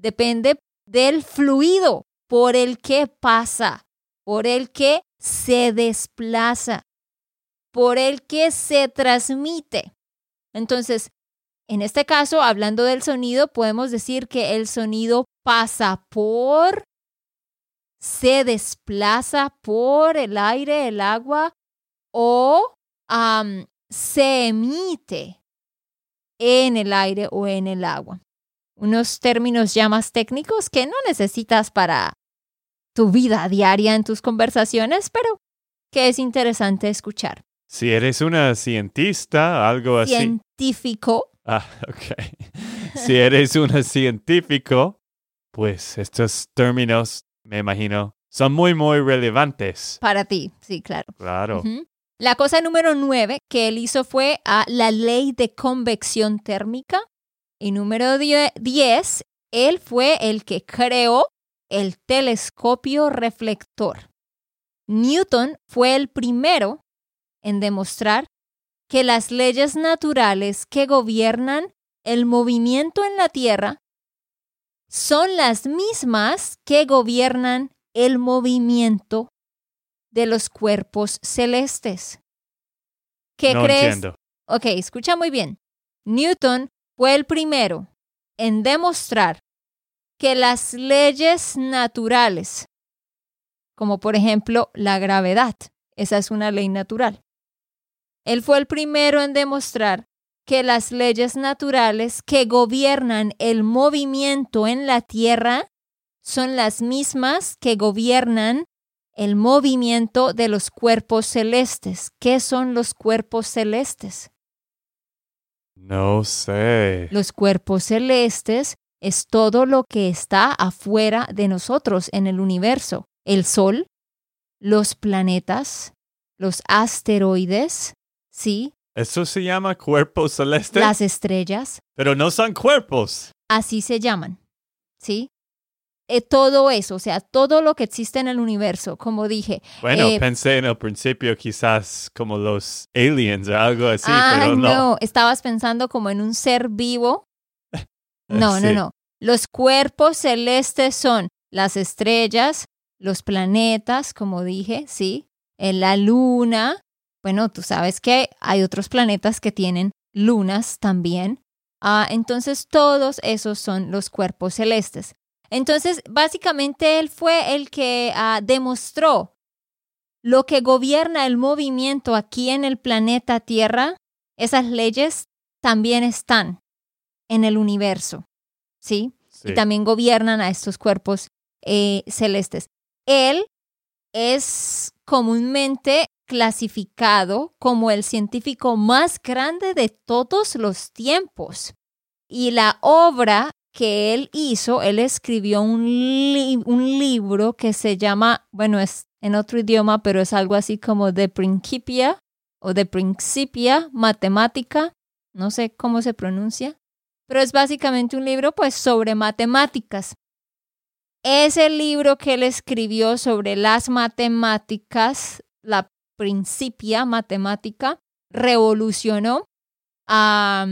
depende 0.00 0.58
del 0.84 1.22
fluido 1.22 2.02
por 2.28 2.56
el 2.56 2.78
que 2.78 3.06
pasa, 3.06 3.86
por 4.24 4.48
el 4.48 4.72
que 4.72 5.02
se 5.20 5.72
desplaza, 5.72 6.82
por 7.72 7.98
el 7.98 8.22
que 8.22 8.50
se 8.50 8.88
transmite. 8.88 9.94
Entonces, 10.52 11.10
en 11.68 11.82
este 11.82 12.04
caso, 12.04 12.42
hablando 12.42 12.82
del 12.82 13.04
sonido, 13.04 13.46
podemos 13.46 13.92
decir 13.92 14.26
que 14.26 14.56
el 14.56 14.66
sonido 14.66 15.26
pasa 15.44 16.04
por, 16.08 16.82
se 18.00 18.42
desplaza 18.42 19.56
por 19.62 20.16
el 20.16 20.36
aire, 20.36 20.88
el 20.88 21.00
agua, 21.00 21.54
o 22.12 22.76
se 23.90 24.48
emite 24.48 25.42
en 26.38 26.76
el 26.76 26.92
aire 26.92 27.28
o 27.30 27.46
en 27.46 27.66
el 27.66 27.84
agua. 27.84 28.20
Unos 28.76 29.20
términos 29.20 29.74
ya 29.74 29.88
más 29.88 30.12
técnicos 30.12 30.70
que 30.70 30.86
no 30.86 30.94
necesitas 31.06 31.70
para 31.70 32.14
tu 32.94 33.10
vida 33.10 33.48
diaria 33.48 33.94
en 33.94 34.04
tus 34.04 34.22
conversaciones, 34.22 35.10
pero 35.10 35.38
que 35.92 36.08
es 36.08 36.18
interesante 36.18 36.88
escuchar. 36.88 37.42
Si 37.68 37.90
eres 37.90 38.20
una 38.20 38.54
cientista, 38.54 39.68
algo 39.68 39.98
así. 39.98 40.16
Científico, 40.16 41.28
Ah, 41.44 41.66
ok. 41.88 42.16
Si 42.94 43.16
eres 43.16 43.56
un 43.56 43.82
científico, 43.82 45.00
pues 45.50 45.96
estos 45.98 46.48
términos, 46.54 47.24
me 47.42 47.58
imagino, 47.58 48.14
son 48.28 48.52
muy, 48.52 48.74
muy 48.74 49.00
relevantes. 49.00 49.98
para 50.00 50.24
ti, 50.24 50.52
sí, 50.60 50.82
claro. 50.82 51.12
Claro. 51.16 51.62
La 52.18 52.36
cosa 52.36 52.60
número 52.60 52.94
nueve 52.94 53.38
que 53.50 53.68
él 53.68 53.78
hizo 53.78 54.04
fue 54.04 54.40
a 54.44 54.64
la 54.68 54.90
ley 54.90 55.32
de 55.32 55.54
convección 55.54 56.38
térmica. 56.38 57.00
Y 57.60 57.72
número 57.72 58.18
die- 58.18 58.52
diez, 58.60 59.24
él 59.52 59.78
fue 59.78 60.16
el 60.20 60.44
que 60.44 60.64
creó 60.64 61.26
el 61.70 61.96
telescopio 62.06 63.10
reflector. 63.10 64.10
Newton 64.88 65.56
fue 65.68 65.96
el 65.96 66.08
primero 66.08 66.80
en 67.42 67.60
demostrar 67.60 68.26
que 68.88 69.04
las 69.04 69.30
leyes 69.30 69.74
naturales 69.74 70.64
que 70.70 70.86
gobiernan 70.86 71.72
el 72.04 72.26
movimiento 72.26 73.04
en 73.04 73.16
la 73.16 73.28
Tierra 73.28 73.78
son 74.90 75.36
las 75.36 75.66
mismas 75.66 76.56
que 76.66 76.84
gobiernan 76.84 77.70
el 77.94 78.18
movimiento 78.18 79.28
de 80.12 80.26
los 80.26 80.48
cuerpos 80.48 81.18
celestes. 81.22 82.20
¿Qué 83.36 83.54
no 83.54 83.64
crees? 83.64 83.94
entiendo. 83.94 84.14
Ok, 84.46 84.66
escucha 84.66 85.16
muy 85.16 85.30
bien. 85.30 85.58
Newton 86.04 86.68
fue 86.96 87.14
el 87.14 87.24
primero 87.24 87.88
en 88.38 88.62
demostrar 88.62 89.40
que 90.18 90.34
las 90.34 90.74
leyes 90.74 91.56
naturales, 91.56 92.66
como 93.76 93.98
por 93.98 94.14
ejemplo 94.14 94.70
la 94.74 94.98
gravedad, 94.98 95.54
esa 95.96 96.18
es 96.18 96.30
una 96.30 96.50
ley 96.50 96.68
natural. 96.68 97.22
Él 98.24 98.42
fue 98.42 98.58
el 98.58 98.66
primero 98.66 99.22
en 99.22 99.32
demostrar 99.32 100.06
que 100.46 100.62
las 100.62 100.92
leyes 100.92 101.36
naturales 101.36 102.22
que 102.22 102.44
gobiernan 102.44 103.32
el 103.38 103.62
movimiento 103.62 104.66
en 104.66 104.86
la 104.86 105.00
Tierra 105.00 105.68
son 106.22 106.56
las 106.56 106.82
mismas 106.82 107.56
que 107.56 107.76
gobiernan 107.76 108.64
el 109.14 109.36
movimiento 109.36 110.32
de 110.32 110.48
los 110.48 110.70
cuerpos 110.70 111.26
celestes. 111.26 112.10
¿Qué 112.20 112.40
son 112.40 112.74
los 112.74 112.94
cuerpos 112.94 113.46
celestes? 113.46 114.30
No 115.74 116.24
sé. 116.24 117.08
Los 117.10 117.32
cuerpos 117.32 117.84
celestes 117.84 118.76
es 119.00 119.26
todo 119.26 119.66
lo 119.66 119.84
que 119.84 120.08
está 120.08 120.52
afuera 120.52 121.28
de 121.32 121.48
nosotros 121.48 122.08
en 122.12 122.26
el 122.26 122.40
universo. 122.40 123.06
El 123.24 123.44
Sol, 123.44 123.86
los 124.60 124.94
planetas, 124.94 125.92
los 126.38 126.62
asteroides, 126.68 127.94
¿sí? 128.30 128.74
Eso 128.94 129.24
se 129.24 129.42
llama 129.42 129.76
cuerpo 129.76 130.28
celeste, 130.28 130.78
Las 130.80 131.00
estrellas, 131.00 131.80
pero 131.96 132.14
no 132.14 132.30
son 132.30 132.52
cuerpos. 132.52 133.32
así 133.48 133.80
se 133.80 133.98
llaman, 134.00 134.38
¿sí? 135.00 135.28
Eh, 136.08 136.20
todo 136.20 136.70
eso, 136.70 136.96
o 136.96 136.98
sea, 136.98 137.20
todo 137.20 137.62
lo 137.62 137.74
que 137.74 137.84
existe 137.84 138.18
en 138.18 138.28
el 138.28 138.40
universo, 138.40 138.96
como 138.96 139.28
dije. 139.28 139.62
Bueno, 139.80 140.08
Eh, 140.08 140.20
pensé 140.20 140.58
en 140.58 140.64
el 140.64 140.76
principio 140.76 141.36
quizás 141.36 142.10
como 142.14 142.36
los 142.36 142.88
aliens 142.94 143.48
o 143.48 143.56
algo 143.56 143.88
así, 143.88 144.04
ah, 144.08 144.36
pero 144.38 144.56
no. 144.56 144.74
no, 144.74 144.96
estabas 145.00 145.42
pensando 145.42 145.88
como 145.88 146.10
en 146.10 146.20
un 146.20 146.34
ser 146.34 146.68
vivo. 146.68 147.24
No, 148.28 148.60
no, 148.60 148.72
no. 148.72 148.90
Los 149.20 149.46
cuerpos 149.46 150.16
celestes 150.16 150.96
son 150.96 151.28
las 151.52 151.76
estrellas, 151.76 152.64
los 152.98 153.22
planetas, 153.22 154.14
como 154.14 154.42
dije, 154.42 154.84
¿sí? 154.88 155.28
En 155.58 155.80
la 155.80 155.96
luna. 155.96 156.80
Bueno, 157.22 157.50
tú 157.50 157.62
sabes 157.62 158.00
que 158.00 158.30
hay 158.40 158.62
otros 158.62 158.88
planetas 158.88 159.40
que 159.40 159.52
tienen 159.52 159.92
lunas 160.14 160.78
también. 160.78 161.40
Ah, 161.80 162.06
entonces, 162.10 162.66
todos 162.68 163.20
esos 163.22 163.58
son 163.58 163.90
los 163.90 164.08
cuerpos 164.08 164.54
celestes. 164.54 165.14
Entonces, 165.52 166.00
básicamente, 166.08 166.98
él 166.98 167.10
fue 167.10 167.54
el 167.54 167.68
que 167.68 168.10
ah, 168.16 168.40
demostró 168.42 169.36
lo 170.22 170.46
que 170.46 170.62
gobierna 170.62 171.26
el 171.26 171.36
movimiento 171.36 172.14
aquí 172.16 172.48
en 172.48 172.64
el 172.64 172.78
planeta 172.78 173.38
Tierra. 173.38 173.98
Esas 174.38 174.64
leyes 174.64 175.28
también 175.60 176.04
están 176.04 176.60
en 177.28 177.44
el 177.44 177.58
universo, 177.58 178.24
¿sí? 178.80 179.12
Sí. 179.28 179.50
y 179.50 179.54
también 179.54 179.84
gobiernan 179.84 180.40
a 180.40 180.48
estos 180.48 180.78
cuerpos 180.78 181.28
eh, 181.62 182.02
celestes. 182.06 182.68
Él 183.06 183.44
es 184.14 184.92
comúnmente 185.04 186.06
clasificado 186.26 187.52
como 187.58 187.90
el 187.90 188.04
científico 188.04 188.78
más 188.78 189.20
grande 189.22 189.74
de 189.74 189.90
todos 189.90 190.54
los 190.56 190.92
tiempos. 190.92 191.74
Y 192.26 192.52
la 192.52 192.78
obra 192.80 193.50
que 193.72 194.14
él 194.14 194.30
hizo, 194.32 194.82
él 194.82 194.98
escribió 194.98 195.62
un, 195.62 196.62
un 196.66 196.98
libro 196.98 197.54
que 197.54 197.72
se 197.72 197.96
llama, 197.96 198.46
bueno, 198.52 198.78
es 198.78 199.08
en 199.20 199.34
otro 199.34 199.58
idioma, 199.58 200.02
pero 200.02 200.20
es 200.20 200.32
algo 200.32 200.54
así 200.54 200.78
como 200.78 201.12
de 201.12 201.28
Principia 201.28 202.18
o 202.60 202.74
de 202.74 202.86
Principia 202.86 203.88
Matemática, 203.92 204.92
no 205.34 205.50
sé 205.50 205.74
cómo 205.74 206.02
se 206.02 206.12
pronuncia 206.12 206.76
pero 207.32 207.40
es 207.40 207.52
básicamente 207.52 208.18
un 208.18 208.26
libro 208.26 208.52
pues 208.52 208.74
sobre 208.74 209.14
matemáticas. 209.14 210.14
Ese 211.24 211.70
libro 211.70 212.18
que 212.18 212.34
él 212.34 212.42
escribió 212.42 213.16
sobre 213.16 213.56
las 213.56 213.88
matemáticas, 213.88 215.42
la 215.64 215.88
principia 216.18 217.06
matemática, 217.06 217.98
revolucionó 218.30 219.46
a, 220.06 220.66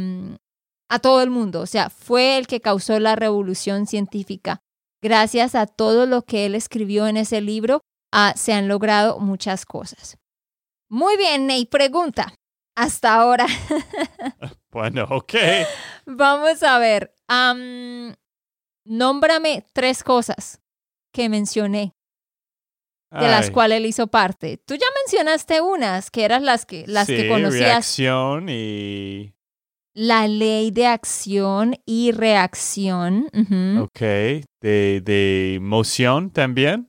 a 0.90 0.98
todo 0.98 1.22
el 1.22 1.30
mundo, 1.30 1.60
o 1.60 1.66
sea, 1.66 1.88
fue 1.88 2.36
el 2.36 2.48
que 2.48 2.60
causó 2.60 2.98
la 2.98 3.14
revolución 3.14 3.86
científica. 3.86 4.60
Gracias 5.00 5.54
a 5.54 5.66
todo 5.66 6.04
lo 6.04 6.22
que 6.22 6.46
él 6.46 6.56
escribió 6.56 7.06
en 7.06 7.16
ese 7.16 7.40
libro, 7.40 7.80
ah, 8.12 8.34
se 8.36 8.52
han 8.52 8.66
logrado 8.66 9.20
muchas 9.20 9.64
cosas. 9.64 10.18
Muy 10.90 11.16
bien, 11.16 11.46
Ney, 11.46 11.64
pregunta. 11.64 12.34
Hasta 12.76 13.14
ahora. 13.14 13.46
Bueno, 14.72 15.04
ok. 15.10 15.34
Vamos 16.06 16.62
a 16.62 16.78
ver. 16.78 17.12
am, 17.26 18.14
nómbrame 18.84 19.66
tres 19.72 20.04
cosas 20.04 20.60
que 21.12 21.28
mencioné, 21.28 21.92
de 23.10 23.26
las 23.26 23.46
Ay, 23.46 23.52
cuales 23.52 23.78
él 23.78 23.86
hizo 23.86 24.06
parte. 24.06 24.58
Tú 24.58 24.76
ya 24.76 24.86
mencionaste 25.02 25.60
unas, 25.60 26.12
que 26.12 26.24
eran 26.24 26.44
las 26.44 26.66
que, 26.66 26.84
las 26.86 27.08
que 27.08 27.26
conocías. 27.26 27.62
reacción 27.62 28.48
y... 28.48 29.34
La 29.94 30.28
ley 30.28 30.70
de 30.70 30.86
acción 30.86 31.76
y 31.84 32.12
reacción. 32.12 33.28
ujú. 33.32 33.82
Ok. 33.84 34.00
De, 34.60 35.00
de 35.02 35.58
moción 35.60 36.30
también. 36.30 36.88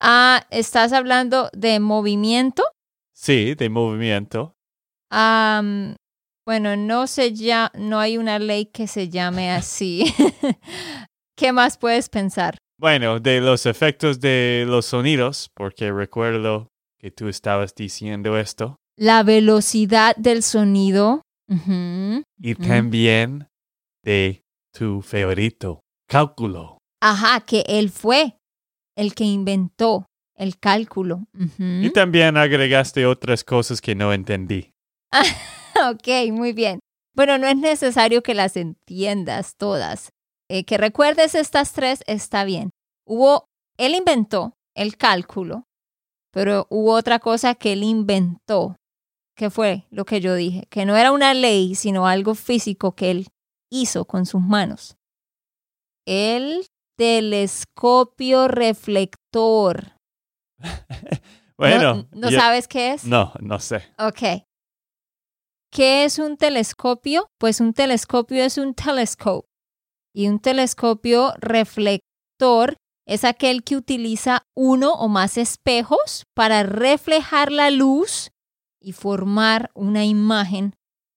Ah, 0.00 0.46
¿estás 0.50 0.92
hablando 0.92 1.50
de 1.52 1.78
movimiento? 1.78 2.64
Sí, 3.14 3.54
de 3.54 3.68
movimiento. 3.68 4.54
Bueno, 6.44 6.76
no 6.76 7.06
se 7.06 7.32
ya, 7.32 7.70
no 7.74 8.00
hay 8.00 8.18
una 8.18 8.38
ley 8.40 8.66
que 8.66 8.88
se 8.88 9.08
llame 9.08 9.52
así. 9.52 10.04
¿Qué 11.36 11.52
más 11.52 11.78
puedes 11.78 12.08
pensar? 12.08 12.58
Bueno, 12.78 13.20
de 13.20 13.40
los 13.40 13.64
efectos 13.66 14.20
de 14.20 14.64
los 14.66 14.86
sonidos, 14.86 15.50
porque 15.54 15.92
recuerdo 15.92 16.68
que 16.98 17.12
tú 17.12 17.28
estabas 17.28 17.76
diciendo 17.76 18.36
esto. 18.38 18.76
La 18.96 19.22
velocidad 19.22 20.16
del 20.16 20.42
sonido. 20.42 21.22
Y 22.38 22.52
Ujú. 22.52 22.62
también 22.62 23.48
de 24.04 24.42
tu 24.72 25.02
favorito, 25.02 25.80
cálculo. 26.08 26.78
Ajá, 27.00 27.40
que 27.40 27.64
él 27.66 27.90
fue 27.90 28.36
el 28.96 29.14
que 29.14 29.24
inventó 29.24 30.06
el 30.36 30.58
cálculo. 30.58 31.24
Y 31.58 31.90
también 31.90 32.36
agregaste 32.36 33.06
otras 33.06 33.44
cosas 33.44 33.80
que 33.80 33.94
no 33.94 34.12
entendí. 34.12 34.70
ok, 35.90 36.32
muy 36.32 36.52
bien. 36.52 36.80
Bueno, 37.14 37.38
no 37.38 37.46
es 37.46 37.56
necesario 37.56 38.22
que 38.22 38.34
las 38.34 38.56
entiendas 38.56 39.56
todas. 39.56 40.10
Eh, 40.48 40.64
que 40.64 40.78
recuerdes 40.78 41.34
estas 41.34 41.72
tres 41.72 42.02
está 42.06 42.44
bien. 42.44 42.70
Hubo, 43.06 43.46
él 43.78 43.94
inventó 43.94 44.54
el 44.74 44.96
cálculo, 44.96 45.64
pero 46.32 46.66
hubo 46.70 46.94
otra 46.94 47.18
cosa 47.18 47.54
que 47.54 47.72
él 47.72 47.82
inventó, 47.82 48.76
que 49.34 49.50
fue 49.50 49.86
lo 49.90 50.04
que 50.04 50.20
yo 50.20 50.34
dije, 50.34 50.66
que 50.70 50.84
no 50.84 50.96
era 50.96 51.12
una 51.12 51.34
ley, 51.34 51.74
sino 51.74 52.06
algo 52.06 52.34
físico 52.34 52.92
que 52.92 53.10
él 53.10 53.26
hizo 53.70 54.04
con 54.04 54.26
sus 54.26 54.40
manos. 54.40 54.96
El 56.06 56.66
telescopio 56.96 58.48
reflector. 58.48 59.92
Bueno, 61.58 62.08
¿No, 62.10 62.30
sabes 62.30 62.66
qué 62.66 62.92
es? 62.92 63.04
no, 63.04 63.32
no 63.38 63.60
sé. 63.60 63.84
Ok. 63.96 64.42
¿Qué 65.70 66.04
es 66.04 66.18
un 66.18 66.36
telescopio? 66.36 67.28
Pues 67.38 67.60
un 67.60 67.72
telescopio 67.72 68.42
es 68.42 68.58
un 68.58 68.74
telescope. 68.74 69.46
Y 70.12 70.26
un 70.26 70.40
telescopio 70.40 71.32
reflector 71.38 72.76
es 73.06 73.24
aquel 73.24 73.62
que 73.62 73.76
utiliza 73.76 74.42
uno 74.56 74.92
o 74.94 75.06
más 75.08 75.38
espejos 75.38 76.24
para 76.34 76.64
reflejar 76.64 77.52
la 77.52 77.70
luz 77.70 78.30
y 78.82 78.92
formar 78.92 79.70
una 79.74 80.04
imagen 80.04 80.74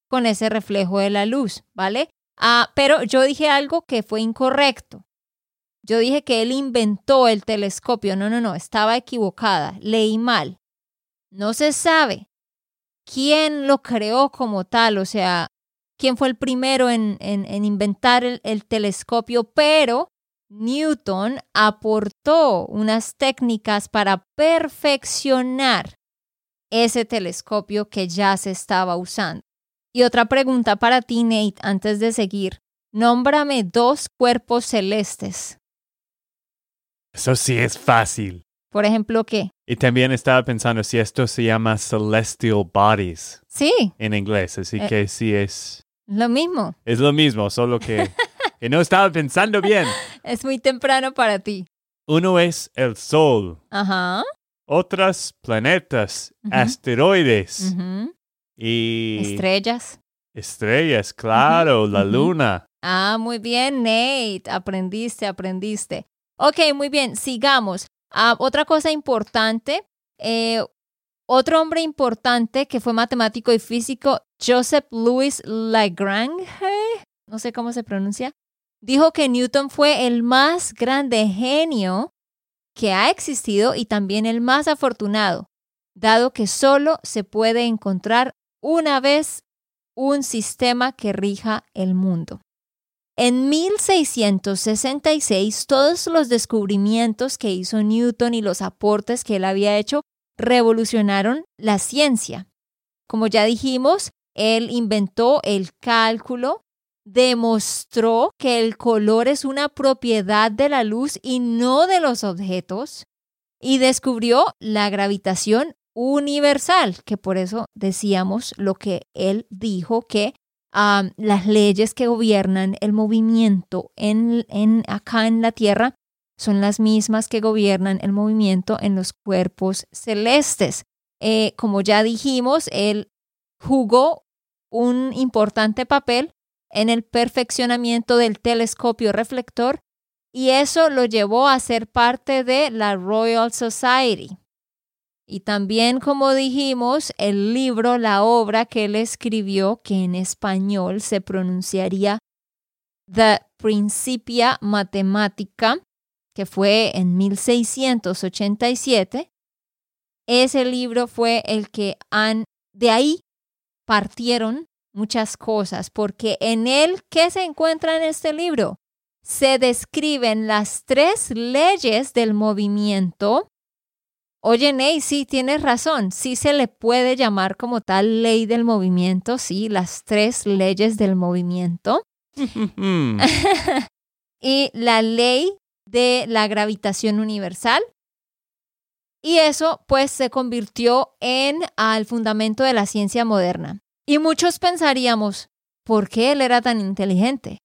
con 0.09 0.25
ese 0.25 0.49
reflejo 0.49 0.99
de 0.99 1.09
la 1.09 1.25
luz, 1.25 1.63
¿vale? 1.73 2.09
Ah, 2.37 2.71
pero 2.75 3.03
yo 3.03 3.21
dije 3.23 3.49
algo 3.49 3.83
que 3.83 4.03
fue 4.03 4.21
incorrecto. 4.21 5.05
Yo 5.83 5.99
dije 5.99 6.23
que 6.23 6.41
él 6.41 6.51
inventó 6.51 7.27
el 7.27 7.43
telescopio. 7.45 8.15
No, 8.15 8.29
no, 8.29 8.41
no, 8.41 8.55
estaba 8.55 8.97
equivocada. 8.97 9.77
Leí 9.81 10.17
mal. 10.17 10.57
No 11.31 11.53
se 11.53 11.73
sabe 11.73 12.27
quién 13.05 13.67
lo 13.67 13.81
creó 13.81 14.31
como 14.31 14.63
tal, 14.65 14.97
o 14.97 15.05
sea, 15.05 15.47
quién 15.97 16.17
fue 16.17 16.27
el 16.27 16.35
primero 16.37 16.89
en, 16.89 17.17
en- 17.19 17.45
en 17.45 17.65
inventar 17.65 18.23
el 18.23 18.65
telescopio, 18.65 19.43
pero 19.43 20.09
Newton 20.49 21.39
aportó 21.53 22.65
unas 22.67 23.15
técnicas 23.15 23.89
para 23.89 24.23
perfeccionar 24.35 25.95
ese 26.83 27.05
telescopio 27.05 27.89
que 27.89 28.07
ya 28.07 28.35
se 28.37 28.51
estaba 28.51 28.95
usando. 28.97 29.41
Y 29.93 30.03
otra 30.03 30.25
pregunta 30.25 30.75
para 30.75 31.01
ti, 31.01 31.23
Nate, 31.23 31.55
antes 31.61 31.99
de 31.99 32.11
seguir. 32.11 32.59
Nómbrame 32.91 33.63
dos 33.63 34.07
cuerpos 34.17 34.65
celestes. 34.65 35.57
Eso 37.13 37.35
sí 37.35 37.57
es 37.57 37.77
fácil. 37.77 38.43
Por 38.71 38.83
ejemplo, 38.83 39.23
¿qué? 39.23 39.51
Y 39.65 39.77
también 39.77 40.11
estaba 40.11 40.43
pensando 40.43 40.83
si 40.83 40.97
esto 40.97 41.27
se 41.27 41.43
llama 41.45 41.77
celestial 41.77 42.65
bodies 42.73 43.41
Sí, 43.47 43.71
en 43.97 44.13
inglés, 44.13 44.57
así 44.57 44.77
Eh. 44.81 44.87
que 44.89 45.07
sí 45.07 45.33
es, 45.33 45.83
lo 46.07 46.27
mismo. 46.27 46.75
es 46.83 46.99
lo 46.99 47.13
mismo, 47.13 47.49
solo 47.49 47.79
que, 47.79 48.09
que 48.59 48.69
no 48.69 48.81
estaba 48.81 49.09
pensando 49.11 49.61
bien. 49.61 49.87
Es 50.23 50.43
muy 50.43 50.59
temprano 50.59 51.13
para 51.13 51.39
ti. 51.39 51.65
Uno 52.05 52.37
es 52.37 52.69
el 52.75 52.97
Sol, 52.97 53.59
Ajá. 53.71 54.23
Otros 54.67 55.33
planetas, 55.41 56.33
asteroides 56.51 57.75
y 58.57 59.19
Estrellas. 59.21 59.99
estrellas, 60.33 61.13
claro, 61.13 61.87
la 61.87 62.03
luna. 62.03 62.65
Ah, 62.81 63.17
muy 63.19 63.39
bien, 63.39 63.83
Nate. 63.83 64.43
Aprendiste, 64.49 65.25
aprendiste. 65.25 66.05
Ok, 66.37 66.59
muy 66.73 66.89
bien, 66.89 67.15
sigamos. 67.15 67.87
Ah, 68.11 68.35
otra 68.39 68.65
cosa 68.65 68.91
importante, 68.91 69.83
eh, 70.19 70.63
otro 71.27 71.61
hombre 71.61 71.81
importante 71.81 72.67
que 72.67 72.79
fue 72.79 72.93
matemático 72.93 73.51
y 73.51 73.59
físico, 73.59 74.21
Joseph 74.45 74.85
Louis 74.91 75.41
Lagrange, 75.45 76.45
no 77.27 77.39
sé 77.39 77.51
cómo 77.51 77.73
se 77.73 77.83
pronuncia, 77.83 78.31
dijo 78.81 79.11
que 79.11 79.27
Newton 79.27 79.69
fue 79.69 80.05
el 80.05 80.21
más 80.23 80.73
grande 80.73 81.27
genio 81.27 82.13
que 82.75 82.93
ha 82.93 83.09
existido 83.09 83.73
y 83.73 83.85
también 83.85 84.27
el 84.27 84.41
más 84.41 84.67
afortunado, 84.67 85.47
dado 85.95 86.33
que 86.33 86.45
solo 86.45 86.99
se 87.03 87.23
puede 87.23 87.65
encontrar 87.65 88.35
una 88.61 88.99
vez 88.99 89.41
un 89.95 90.21
sistema 90.23 90.91
que 90.91 91.13
rija 91.13 91.63
el 91.73 91.95
mundo. 91.95 92.41
En 93.17 93.47
1666, 93.47 95.67
todos 95.67 96.07
los 96.07 96.27
descubrimientos 96.27 97.37
que 97.37 97.49
hizo 97.49 97.81
Newton 97.81 98.33
y 98.33 98.41
los 98.41 98.61
aportes 98.61 99.23
que 99.23 99.37
él 99.37 99.45
había 99.45 99.77
hecho 99.77 100.01
revolucionaron 100.37 101.45
la 101.57 101.79
ciencia. 101.79 102.49
Como 103.07 103.27
ya 103.27 103.45
dijimos, 103.45 104.11
él 104.35 104.69
inventó 104.69 105.39
el 105.43 105.69
cálculo, 105.79 106.64
demostró 107.05 108.31
que 108.37 108.59
el 108.59 108.77
color 108.77 109.27
es 109.27 109.45
una 109.45 109.69
propiedad 109.69 110.51
de 110.51 110.69
la 110.69 110.83
luz 110.83 111.19
y 111.21 111.39
no 111.39 111.87
de 111.87 111.99
los 111.99 112.23
objetos, 112.23 113.05
y 113.61 113.77
descubrió 113.77 114.45
la 114.59 114.89
gravitación 114.89 115.75
universal, 115.95 116.97
que 117.05 117.17
por 117.17 117.37
eso 117.37 117.65
decíamos 117.73 118.53
lo 118.57 118.73
que 118.73 119.03
él 119.13 119.47
dijo, 119.49 120.01
que 120.01 120.33
las 121.15 121.45
leyes 121.45 121.93
que 121.93 122.07
gobiernan 122.07 122.75
el 122.81 122.91
movimiento 122.91 123.91
en, 123.95 124.45
en, 124.49 124.83
acá 124.87 125.25
en 125.25 125.41
la 125.41 125.53
Tierra 125.53 125.95
son 126.37 126.59
las 126.59 126.81
mismas 126.81 127.29
que 127.29 127.39
gobiernan 127.39 127.99
el 128.01 128.11
movimiento 128.11 128.77
en 128.81 128.95
los 128.95 129.13
cuerpos 129.13 129.87
celestes. 129.93 130.83
Eh, 131.21 131.53
como 131.55 131.79
ya 131.79 132.03
dijimos, 132.03 132.67
él 132.73 133.09
jugó 133.63 134.25
un 134.69 135.13
importante 135.13 135.85
papel 135.85 136.34
en 136.71 136.89
el 136.89 137.03
perfeccionamiento 137.03 138.17
del 138.17 138.39
telescopio 138.39 139.11
reflector 139.11 139.79
y 140.33 140.49
eso 140.49 140.89
lo 140.89 141.05
llevó 141.05 141.47
a 141.47 141.59
ser 141.61 141.87
parte 141.87 142.43
de 142.43 142.69
la 142.69 142.97
Royal 142.97 143.53
Society. 143.53 144.37
Y 145.25 145.39
también, 145.39 145.99
como 145.99 146.33
dijimos, 146.33 147.13
el 147.17 147.53
libro, 147.53 147.97
la 147.97 148.23
obra 148.23 148.65
que 148.65 148.85
él 148.85 148.95
escribió, 148.95 149.81
que 149.81 150.03
en 150.03 150.13
español 150.13 151.01
se 151.01 151.21
pronunciaría 151.21 152.19
The 153.11 153.39
Principia 153.57 154.57
Mathematica, 154.61 155.79
que 156.35 156.45
fue 156.45 156.91
en 156.95 157.15
1687, 157.15 159.31
ese 160.27 160.65
libro 160.65 161.07
fue 161.07 161.43
el 161.45 161.69
que 161.69 161.97
han, 162.11 162.43
de 162.73 162.91
ahí 162.91 163.21
partieron 163.87 164.67
muchas 164.95 165.37
cosas, 165.37 165.89
porque 165.89 166.37
en 166.39 166.67
él, 166.67 167.01
¿qué 167.09 167.29
se 167.29 167.43
encuentra 167.43 167.97
en 167.97 168.03
este 168.03 168.33
libro? 168.33 168.79
Se 169.23 169.59
describen 169.59 170.47
las 170.47 170.83
tres 170.85 171.31
leyes 171.31 172.13
del 172.13 172.33
movimiento. 172.33 173.47
Oye, 174.41 174.73
Ney, 174.73 175.01
sí, 175.01 175.25
tienes 175.25 175.61
razón, 175.63 176.11
sí 176.11 176.35
se 176.35 176.53
le 176.53 176.67
puede 176.67 177.15
llamar 177.15 177.57
como 177.57 177.81
tal 177.81 178.21
ley 178.21 178.45
del 178.45 178.63
movimiento, 178.63 179.39
sí, 179.39 179.69
las 179.69 180.03
tres 180.03 180.45
leyes 180.45 180.97
del 180.97 181.15
movimiento. 181.15 182.03
Y 184.41 184.69
la 184.73 185.01
ley 185.01 185.57
de 185.87 186.25
la 186.27 186.47
gravitación 186.47 187.19
universal 187.19 187.81
Y 189.23 189.39
eso 189.39 189.83
pues 189.87 190.11
se 190.11 190.29
convirtió 190.29 191.15
en 191.19 191.61
al 191.77 192.05
fundamento 192.05 192.63
de 192.63 192.73
la 192.73 192.85
ciencia 192.85 193.25
moderna. 193.25 193.79
Y 194.07 194.19
muchos 194.19 194.59
pensaríamos, 194.59 195.49
¿por 195.83 196.09
qué 196.09 196.31
él 196.31 196.41
era 196.41 196.61
tan 196.61 196.79
inteligente? 196.79 197.57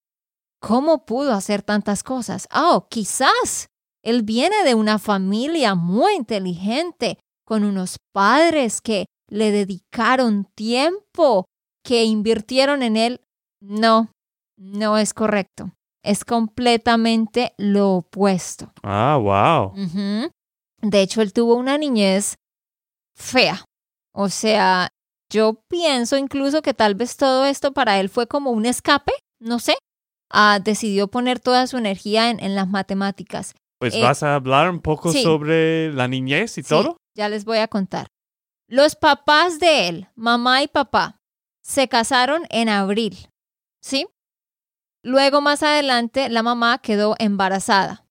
¿Cómo 0.61 1.05
pudo 1.05 1.33
hacer 1.33 1.63
tantas 1.63 2.03
cosas? 2.03 2.49
Oh, 2.55 2.87
quizás 2.89 3.69
él 4.03 4.23
viene 4.23 4.57
de 4.65 4.75
una 4.75 4.99
familia 4.99 5.75
muy 5.75 6.15
inteligente, 6.15 7.19
con 7.45 7.65
unos 7.65 7.97
padres 8.13 8.81
que 8.81 9.07
le 9.29 9.51
dedicaron 9.51 10.47
tiempo, 10.55 11.45
que 11.85 12.05
invirtieron 12.05 12.83
en 12.83 12.97
él. 12.97 13.21
No, 13.61 14.11
no 14.57 14.99
es 14.99 15.13
correcto. 15.13 15.73
Es 16.03 16.25
completamente 16.25 17.53
lo 17.59 17.97
opuesto. 17.97 18.73
Ah, 18.83 19.19
wow. 19.21 19.75
De 20.81 21.03
hecho, 21.03 21.21
él 21.21 21.33
tuvo 21.33 21.57
una 21.57 21.77
niñez 21.77 22.37
fea. 23.15 23.65
O 24.15 24.29
sea, 24.29 24.89
yo 25.31 25.63
pienso 25.69 26.17
incluso 26.17 26.61
que 26.61 26.75
tal 26.75 26.95
vez 26.95 27.17
todo 27.17 27.47
esto 27.47 27.73
para 27.73 28.01
él 28.01 28.09
fue 28.09 28.27
como 28.27 28.51
un 28.51 28.67
escape, 28.67 29.13
no 29.41 29.59
sé. 29.59 29.77
Ah, 30.29 30.61
decidió 30.63 31.09
poner 31.09 31.41
toda 31.41 31.67
su 31.67 31.79
energía 31.79 32.31
en, 32.31 32.55
las 32.55 32.69
matemáticas. 32.69 33.55
Pues 33.79 33.95
eh, 33.95 34.03
vas 34.03 34.23
a 34.23 34.35
hablar 34.35 34.71
un 34.71 34.81
poco 34.81 35.13
sobre 35.13 35.93
la 35.93 36.07
niñez 36.07 36.59
y 36.59 36.63
todo. 36.63 36.99
Ya 37.17 37.29
les 37.29 37.45
voy 37.45 37.59
a 37.59 37.69
contar. 37.69 38.09
Los 38.69 38.95
papás 38.95 39.59
de 39.59 39.89
él, 39.89 40.09
mamá 40.15 40.63
y 40.63 40.69
papá, 40.69 41.21
se 41.63 41.89
casaron 41.89 42.43
en 42.51 42.69
abril, 42.69 43.29
¿sí? 43.83 44.07
Luego 45.03 45.41
más 45.41 45.63
adelante 45.63 46.29
la 46.29 46.43
mamá 46.43 46.79
quedó 46.79 47.17
embarazada 47.19 48.07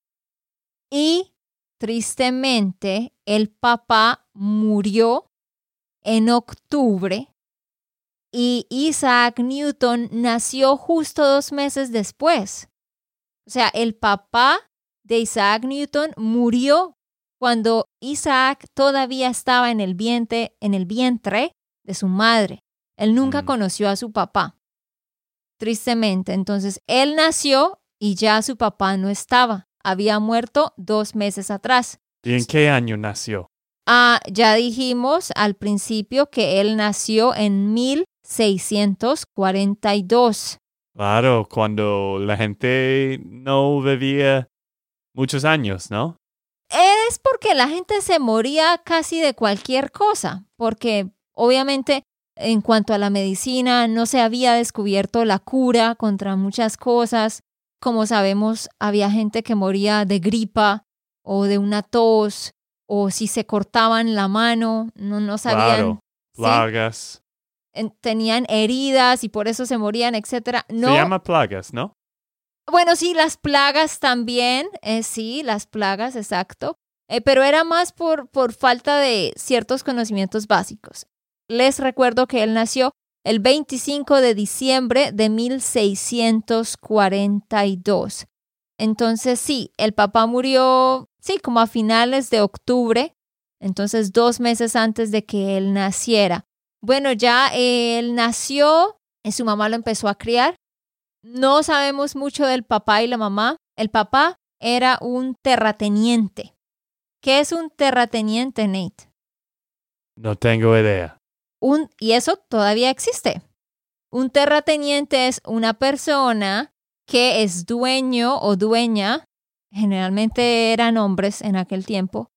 y 0.91 1.33
tristemente 1.79 3.13
el 3.25 3.49
papá 3.49 4.27
murió 4.33 5.28
en 6.09 6.31
octubre 6.31 7.31
y 8.33 8.65
Isaac 8.71 9.39
Newton 9.39 10.09
nació 10.11 10.75
justo 10.75 11.23
dos 11.23 11.51
meses 11.51 11.91
después. 11.91 12.67
O 13.47 13.51
sea, 13.51 13.67
el 13.69 13.93
papá 13.93 14.57
de 15.03 15.19
Isaac 15.19 15.65
Newton 15.65 16.13
murió 16.17 16.95
cuando 17.39 17.85
Isaac 18.01 18.65
todavía 18.73 19.29
estaba 19.29 19.69
en 19.69 19.81
el 19.81 19.93
vientre, 19.93 20.57
en 20.61 20.73
el 20.73 20.87
vientre 20.87 21.51
de 21.85 21.93
su 21.93 22.07
madre. 22.07 22.63
Él 22.97 23.13
nunca 23.13 23.43
mm. 23.43 23.45
conoció 23.45 23.87
a 23.87 23.95
su 23.95 24.11
papá. 24.11 24.57
Tristemente, 25.59 26.33
entonces 26.33 26.81
él 26.87 27.15
nació 27.15 27.81
y 27.99 28.15
ya 28.15 28.41
su 28.41 28.57
papá 28.57 28.97
no 28.97 29.09
estaba. 29.09 29.67
Había 29.83 30.17
muerto 30.17 30.73
dos 30.75 31.13
meses 31.13 31.51
atrás. 31.51 31.99
¿Y 32.23 32.33
en 32.33 32.45
qué 32.45 32.67
año 32.69 32.97
nació? 32.97 33.51
Ah, 33.91 34.19
ya 34.31 34.53
dijimos 34.53 35.31
al 35.35 35.55
principio 35.55 36.29
que 36.29 36.61
él 36.61 36.77
nació 36.77 37.33
en 37.33 37.73
1642. 37.73 40.59
Claro, 40.95 41.47
cuando 41.49 42.19
la 42.19 42.37
gente 42.37 43.19
no 43.25 43.81
vivía 43.81 44.47
muchos 45.15 45.43
años, 45.43 45.89
¿no? 45.89 46.17
Es 46.69 47.17
porque 47.17 47.55
la 47.55 47.67
gente 47.67 48.01
se 48.01 48.19
moría 48.19 48.79
casi 48.85 49.21
de 49.21 49.33
cualquier 49.33 49.91
cosa, 49.91 50.45
porque 50.55 51.09
obviamente 51.33 52.03
en 52.35 52.61
cuanto 52.61 52.93
a 52.93 52.99
la 52.99 53.09
medicina 53.09 53.87
no 53.87 54.05
se 54.05 54.21
había 54.21 54.53
descubierto 54.53 55.25
la 55.25 55.39
cura 55.39 55.95
contra 55.95 56.35
muchas 56.35 56.77
cosas. 56.77 57.41
Como 57.81 58.05
sabemos, 58.05 58.69
había 58.77 59.09
gente 59.09 59.41
que 59.41 59.55
moría 59.55 60.05
de 60.05 60.19
gripa 60.19 60.83
o 61.23 61.45
de 61.45 61.57
una 61.57 61.81
tos 61.81 62.51
o 62.89 63.11
si 63.11 63.27
se 63.27 63.45
cortaban 63.45 64.15
la 64.15 64.27
mano, 64.27 64.89
no, 64.95 65.19
no 65.19 65.37
sabían. 65.37 65.99
Plagas. 66.35 67.21
Tenían 68.01 68.47
heridas 68.49 69.23
y 69.23 69.29
por 69.29 69.47
eso 69.47 69.67
se 69.67 69.77
morían, 69.77 70.15
etc. 70.15 70.63
No, 70.69 70.87
se 70.87 70.95
llama 70.95 71.21
plagas, 71.21 71.71
¿no? 71.71 71.93
Bueno, 72.69 72.95
sí, 72.95 73.13
las 73.13 73.37
plagas 73.37 73.99
también, 73.99 74.67
eh, 74.81 75.03
sí, 75.03 75.43
las 75.43 75.67
plagas, 75.67 76.15
exacto. 76.15 76.77
Eh, 77.09 77.21
pero 77.21 77.43
era 77.43 77.63
más 77.63 77.91
por, 77.91 78.27
por 78.29 78.53
falta 78.53 78.97
de 78.97 79.33
ciertos 79.37 79.83
conocimientos 79.83 80.47
básicos. 80.47 81.05
Les 81.47 81.77
recuerdo 81.79 82.25
que 82.27 82.41
él 82.43 82.55
nació 82.55 82.93
el 83.23 83.39
25 83.39 84.19
de 84.21 84.33
diciembre 84.33 85.11
de 85.11 85.29
1642. 85.29 88.25
Entonces, 88.79 89.39
sí, 89.39 89.73
el 89.77 89.93
papá 89.93 90.25
murió 90.25 91.08
sí, 91.19 91.39
como 91.39 91.59
a 91.59 91.67
finales 91.67 92.29
de 92.29 92.41
octubre, 92.41 93.13
entonces 93.61 94.13
dos 94.13 94.39
meses 94.39 94.75
antes 94.75 95.11
de 95.11 95.25
que 95.25 95.57
él 95.57 95.73
naciera. 95.73 96.45
Bueno, 96.81 97.11
ya 97.11 97.49
él 97.53 98.15
nació, 98.15 98.97
y 99.23 99.31
su 99.31 99.43
mamá 99.43 99.69
lo 99.69 99.75
empezó 99.75 100.07
a 100.07 100.15
criar. 100.15 100.55
No 101.23 101.63
sabemos 101.63 102.15
mucho 102.15 102.45
del 102.45 102.63
papá 102.63 103.03
y 103.03 103.07
la 103.07 103.17
mamá. 103.17 103.57
El 103.77 103.89
papá 103.89 104.37
era 104.61 104.97
un 105.01 105.35
terrateniente. 105.43 106.55
¿Qué 107.21 107.39
es 107.39 107.51
un 107.51 107.69
terrateniente, 107.69 108.67
Nate? 108.67 109.11
No 110.17 110.35
tengo 110.35 110.77
idea. 110.77 111.17
Un, 111.61 111.89
y 111.99 112.13
eso 112.13 112.37
todavía 112.49 112.89
existe. 112.89 113.41
Un 114.11 114.29
terrateniente 114.29 115.27
es 115.27 115.41
una 115.45 115.73
persona 115.73 116.71
que 117.05 117.43
es 117.43 117.65
dueño 117.65 118.39
o 118.39 118.55
dueña 118.55 119.25
generalmente 119.71 120.73
eran 120.73 120.97
hombres 120.97 121.41
en 121.41 121.55
aquel 121.55 121.85
tiempo, 121.85 122.31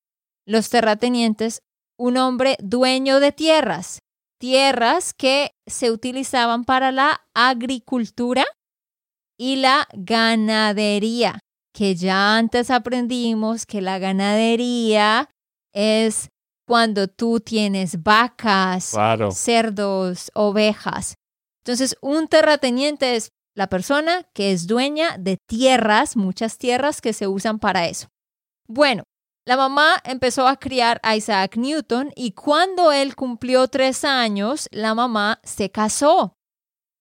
los 0.46 0.70
terratenientes, 0.70 1.62
un 1.98 2.16
hombre 2.16 2.56
dueño 2.60 3.20
de 3.20 3.32
tierras, 3.32 4.00
tierras 4.38 5.14
que 5.14 5.52
se 5.66 5.90
utilizaban 5.90 6.64
para 6.64 6.90
la 6.90 7.22
agricultura 7.34 8.44
y 9.38 9.56
la 9.56 9.88
ganadería, 9.92 11.40
que 11.72 11.94
ya 11.94 12.36
antes 12.36 12.70
aprendimos 12.70 13.66
que 13.66 13.80
la 13.80 13.98
ganadería 13.98 15.30
es 15.72 16.28
cuando 16.66 17.08
tú 17.08 17.40
tienes 17.40 18.02
vacas, 18.02 18.94
cerdos, 19.32 20.30
ovejas. 20.34 21.14
Entonces, 21.64 21.96
un 22.00 22.28
terrateniente 22.28 23.16
es 23.16 23.30
la 23.54 23.68
persona 23.68 24.24
que 24.34 24.52
es 24.52 24.66
dueña 24.66 25.16
de 25.18 25.36
tierras, 25.36 26.16
muchas 26.16 26.58
tierras 26.58 27.00
que 27.00 27.12
se 27.12 27.26
usan 27.26 27.58
para 27.58 27.86
eso. 27.86 28.08
Bueno, 28.66 29.04
la 29.44 29.56
mamá 29.56 30.00
empezó 30.04 30.46
a 30.46 30.56
criar 30.56 31.00
a 31.02 31.16
Isaac 31.16 31.56
Newton 31.56 32.12
y 32.14 32.32
cuando 32.32 32.92
él 32.92 33.16
cumplió 33.16 33.66
tres 33.68 34.04
años, 34.04 34.68
la 34.70 34.94
mamá 34.94 35.40
se 35.42 35.70
casó. 35.70 36.34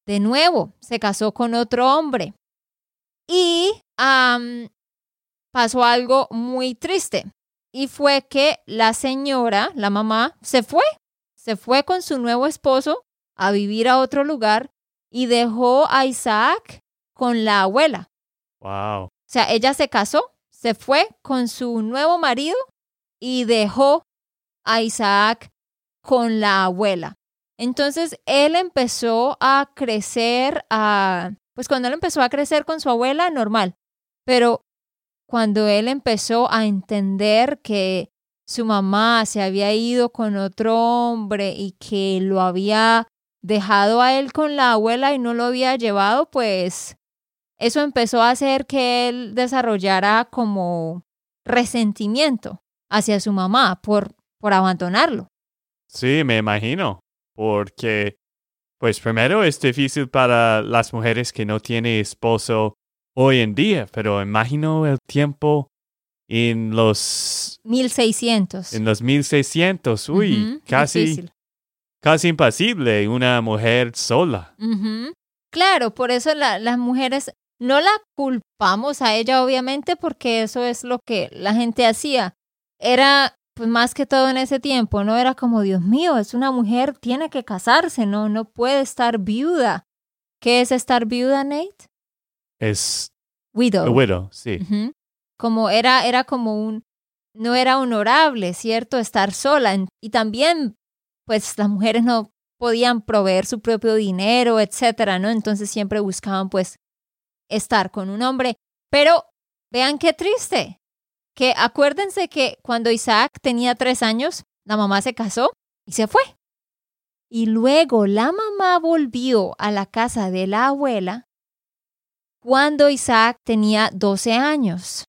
De 0.08 0.20
nuevo, 0.20 0.74
se 0.80 1.00
casó 1.00 1.34
con 1.34 1.54
otro 1.54 1.96
hombre. 1.96 2.34
Y 3.30 3.72
pasó 5.54 5.84
algo 5.84 6.28
muy 6.32 6.74
triste. 6.74 7.32
Y 7.72 7.88
fue 7.88 8.28
que 8.28 8.60
la 8.66 8.94
señora, 8.94 9.72
la 9.76 9.90
mamá, 9.90 10.36
se 10.42 10.64
fue. 10.64 10.84
Se 11.38 11.56
fue 11.56 11.84
con 11.84 12.02
su 12.02 12.20
nuevo 12.20 12.48
esposo 12.48 13.04
a 13.38 13.52
vivir 13.52 13.88
a 13.88 14.00
otro 14.00 14.24
lugar 14.24 14.71
y 15.12 15.26
dejó 15.28 15.86
a 15.90 16.06
Isaac 16.06 16.80
con 17.14 17.46
la 17.46 17.64
abuela. 17.64 18.10
Wow. 18.62 19.06
O 19.06 19.10
sea, 19.28 19.52
ella 19.52 19.74
se 19.74 19.90
casó, 19.90 20.32
se 20.50 20.74
fue 20.74 21.08
con 21.22 21.48
su 21.48 21.82
nuevo 21.82 22.18
marido 22.18 22.56
y 23.20 23.44
dejó 23.46 24.04
a 24.64 24.82
Isaac 24.82 25.50
con 26.02 26.40
la 26.40 26.66
abuela. 26.66 27.16
Entonces 27.58 28.20
él 28.26 28.56
empezó 28.56 29.38
a 29.40 29.72
crecer, 29.76 30.66
a, 30.70 31.32
pues 31.54 31.68
cuando 31.68 31.90
él 31.90 31.94
empezó 31.94 32.22
a 32.22 32.30
crecer 32.30 32.66
con 32.66 32.80
su 32.80 32.90
abuela, 32.90 33.30
normal. 33.30 33.76
Pero 34.26 34.62
cuando 35.28 35.68
él 35.68 35.88
empezó 35.88 36.52
a 36.52 36.66
entender 36.66 37.60
que 37.62 38.10
su 38.48 38.66
mamá 38.66 39.26
se 39.26 39.42
había 39.42 39.74
ido 39.74 40.12
con 40.12 40.36
otro 40.38 40.76
hombre 40.78 41.52
y 41.52 41.72
que 41.74 42.20
lo 42.22 42.42
había 42.42 43.08
dejado 43.42 44.02
a 44.02 44.18
él 44.18 44.32
con 44.34 44.56
la 44.56 44.74
abuela 44.74 45.14
y 45.14 45.20
no 45.20 45.34
lo 45.34 45.46
había 45.46 45.76
llevado, 45.76 46.30
pues 46.30 46.98
eso 47.58 47.82
empezó 47.82 48.22
a 48.22 48.32
hacer 48.32 48.66
que 48.66 49.10
él 49.10 49.36
desarrollara 49.36 50.28
como 50.32 51.04
resentimiento 51.46 52.62
hacia 52.90 53.20
su 53.20 53.32
mamá 53.32 53.82
por, 53.82 54.16
por 54.40 54.54
abandonarlo. 54.54 55.28
Sí, 55.88 56.24
me 56.24 56.38
imagino, 56.38 57.02
porque 57.36 58.18
pues 58.80 59.00
primero 59.00 59.44
es 59.44 59.60
difícil 59.60 60.10
para 60.10 60.62
las 60.62 60.94
mujeres 60.94 61.32
que 61.32 61.46
no 61.46 61.60
tienen 61.60 62.00
esposo 62.00 62.76
hoy 63.16 63.40
en 63.40 63.54
día, 63.54 63.88
pero 63.92 64.22
imagino 64.22 64.88
el 64.88 64.98
tiempo 65.08 65.68
en 66.28 66.76
los 66.76 67.60
1600. 67.64 68.74
En 68.74 68.86
los 68.86 69.02
1600, 69.02 70.10
uy, 70.10 70.62
casi 70.66 71.30
casi 72.02 72.30
imposible 72.30 73.08
una 73.08 73.42
mujer 73.42 73.96
sola. 73.96 74.56
Claro, 75.52 75.94
por 75.94 76.12
eso 76.12 76.34
las 76.36 76.78
mujeres 76.78 77.32
no 77.60 77.80
la 77.80 77.92
culpamos 78.16 79.02
a 79.02 79.16
ella, 79.16 79.44
obviamente, 79.44 79.96
porque 79.96 80.44
eso 80.44 80.64
es 80.64 80.84
lo 80.84 81.00
que 81.06 81.30
la 81.32 81.54
gente 81.54 81.86
hacía. 81.86 82.36
Era 82.80 83.36
pues 83.54 83.70
más 83.70 83.94
que 83.94 84.06
todo 84.06 84.30
en 84.30 84.38
ese 84.38 84.60
tiempo, 84.60 85.04
¿no? 85.04 85.18
Era 85.18 85.36
como, 85.36 85.62
Dios 85.62 85.82
mío, 85.82 86.18
es 86.18 86.34
una 86.34 86.52
mujer, 86.52 86.98
tiene 86.98 87.30
que 87.30 87.44
casarse, 87.44 88.06
¿no? 88.06 88.30
No 88.30 88.46
puede 88.46 88.82
estar 88.82 89.20
viuda. 89.20 89.86
¿Qué 90.42 90.62
es 90.62 90.72
estar 90.72 91.06
viuda, 91.06 91.44
Nate? 91.44 91.86
Es 92.60 93.12
Widow. 93.54 93.92
widow, 93.94 94.30
sí. 94.32 94.60
Como 95.38 95.70
era, 95.70 96.06
era 96.06 96.24
como 96.24 96.64
un, 96.64 96.84
no 97.36 97.54
era 97.56 97.78
honorable, 97.78 98.54
¿cierto? 98.54 98.98
Estar 98.98 99.34
sola. 99.34 99.86
Y 100.02 100.10
también, 100.10 100.76
pues 101.26 101.58
las 101.58 101.70
mujeres 101.70 102.04
no 102.04 102.32
podían 102.58 103.02
proveer 103.02 103.46
su 103.46 103.60
propio 103.60 103.96
dinero, 103.96 104.60
etcétera, 104.60 105.20
¿no? 105.20 105.30
Entonces 105.30 105.70
siempre 105.70 106.00
buscaban, 106.00 106.50
pues, 106.50 106.78
estar 107.50 107.92
con 107.92 108.10
un 108.10 108.22
hombre. 108.22 108.56
Pero 108.90 109.26
vean 109.72 109.98
qué 109.98 110.14
triste. 110.14 110.80
Que 111.36 111.54
acuérdense 111.58 112.28
que 112.28 112.58
cuando 112.62 112.92
Isaac 112.92 113.32
tenía 113.42 113.76
tres 113.76 114.04
años, 114.04 114.44
la 114.66 114.78
mamá 114.78 115.02
se 115.02 115.14
casó 115.14 115.52
y 115.88 115.94
se 115.94 116.08
fue. 116.08 116.22
Y 117.30 117.46
luego 117.46 118.06
la 118.06 118.32
mamá 118.32 118.78
volvió 118.80 119.56
a 119.58 119.72
la 119.72 119.86
casa 119.86 120.30
de 120.30 120.48
la 120.48 120.68
abuela 120.68 121.28
cuando 122.42 122.90
Isaac 122.90 123.38
tenía 123.46 123.90
12 123.94 124.34
años. 124.34 125.06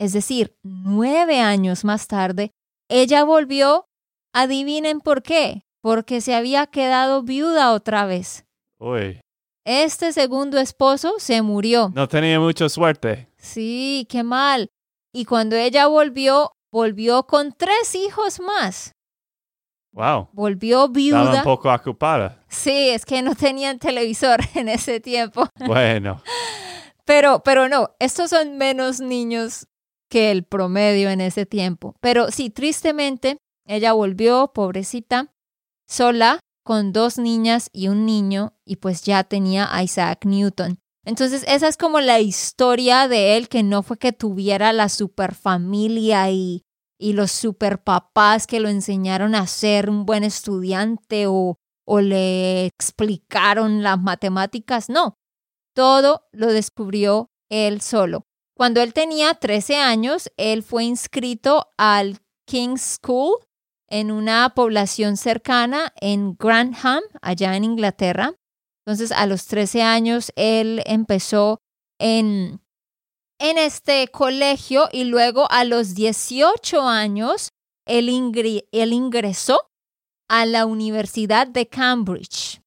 Es 0.00 0.12
decir, 0.12 0.56
nueve 0.62 1.40
años 1.40 1.84
más 1.84 2.06
tarde, 2.06 2.52
ella 2.88 3.24
volvió, 3.24 3.87
adivinen 4.32 5.00
por 5.00 5.22
qué, 5.22 5.62
porque 5.82 6.20
se 6.20 6.34
había 6.34 6.66
quedado 6.66 7.22
viuda 7.22 7.72
otra 7.72 8.06
vez. 8.06 8.44
Uy, 8.78 9.20
Este 9.64 10.12
segundo 10.12 10.58
esposo 10.58 11.14
se 11.18 11.42
murió. 11.42 11.90
no 11.94 12.08
tenía 12.08 12.38
mucha 12.40 12.68
suerte. 12.68 13.28
Sí, 13.36 14.06
qué 14.10 14.22
mal. 14.22 14.68
Y 15.12 15.24
cuando 15.24 15.56
ella 15.56 15.86
volvió, 15.86 16.52
volvió 16.72 17.24
con 17.24 17.52
tres 17.52 17.94
hijos 17.94 18.40
más. 18.40 18.92
Wow. 19.92 20.28
Volvió 20.32 20.84
Estaba 20.84 20.92
viuda. 20.92 21.34
un 21.38 21.42
poco 21.42 21.72
ocupada. 21.72 22.44
Sí, 22.48 22.90
es 22.90 23.04
que 23.04 23.22
no 23.22 23.34
tenían 23.34 23.78
televisor 23.78 24.40
en 24.54 24.68
ese 24.68 25.00
tiempo. 25.00 25.46
Bueno, 25.66 26.22
Pero, 27.04 27.42
pero 27.42 27.68
no, 27.68 27.90
estos 27.98 28.30
son 28.30 28.58
menos 28.58 29.00
niños 29.00 29.66
que 30.10 30.30
el 30.30 30.44
promedio 30.44 31.08
en 31.10 31.20
ese 31.22 31.46
tiempo. 31.46 31.94
Pero 32.00 32.30
sí, 32.30 32.50
tristemente, 32.50 33.38
ella 33.68 33.92
volvió, 33.92 34.52
pobrecita, 34.54 35.34
sola, 35.86 36.40
con 36.64 36.92
dos 36.92 37.18
niñas 37.18 37.70
y 37.72 37.88
un 37.88 38.06
niño, 38.06 38.54
y 38.64 38.76
pues 38.76 39.02
ya 39.02 39.24
tenía 39.24 39.68
a 39.70 39.82
Isaac 39.82 40.24
Newton. 40.24 40.78
Entonces, 41.04 41.44
esa 41.46 41.68
es 41.68 41.76
como 41.76 42.00
la 42.00 42.20
historia 42.20 43.08
de 43.08 43.36
él, 43.36 43.48
que 43.48 43.62
no 43.62 43.82
fue 43.82 43.98
que 43.98 44.12
tuviera 44.12 44.72
la 44.72 44.88
super 44.88 45.34
familia 45.34 46.30
y, 46.30 46.64
y 46.98 47.12
los 47.12 47.30
super 47.30 47.82
papás 47.82 48.46
que 48.46 48.60
lo 48.60 48.68
enseñaron 48.68 49.34
a 49.34 49.46
ser 49.46 49.88
un 49.88 50.04
buen 50.04 50.24
estudiante 50.24 51.26
o, 51.26 51.56
o 51.86 52.00
le 52.00 52.66
explicaron 52.66 53.82
las 53.82 54.00
matemáticas. 54.00 54.88
No, 54.90 55.14
todo 55.74 56.26
lo 56.32 56.48
descubrió 56.48 57.30
él 57.50 57.80
solo. 57.80 58.24
Cuando 58.54 58.82
él 58.82 58.92
tenía 58.92 59.34
13 59.34 59.76
años, 59.76 60.30
él 60.36 60.62
fue 60.62 60.84
inscrito 60.84 61.68
al 61.78 62.18
King's 62.46 62.98
School 63.00 63.47
en 63.88 64.10
una 64.10 64.54
población 64.54 65.16
cercana 65.16 65.92
en 66.00 66.36
Grantham, 66.38 67.02
allá 67.22 67.56
en 67.56 67.64
Inglaterra. 67.64 68.34
Entonces, 68.84 69.12
a 69.12 69.26
los 69.26 69.46
13 69.46 69.82
años, 69.82 70.32
él 70.36 70.82
empezó 70.86 71.58
en, 71.98 72.60
en 73.38 73.58
este 73.58 74.08
colegio 74.08 74.88
y 74.92 75.04
luego 75.04 75.50
a 75.50 75.64
los 75.64 75.94
18 75.94 76.82
años, 76.82 77.50
él, 77.86 78.08
él 78.72 78.92
ingresó 78.92 79.60
a 80.28 80.46
la 80.46 80.66
Universidad 80.66 81.46
de 81.46 81.66
Cambridge 81.68 82.60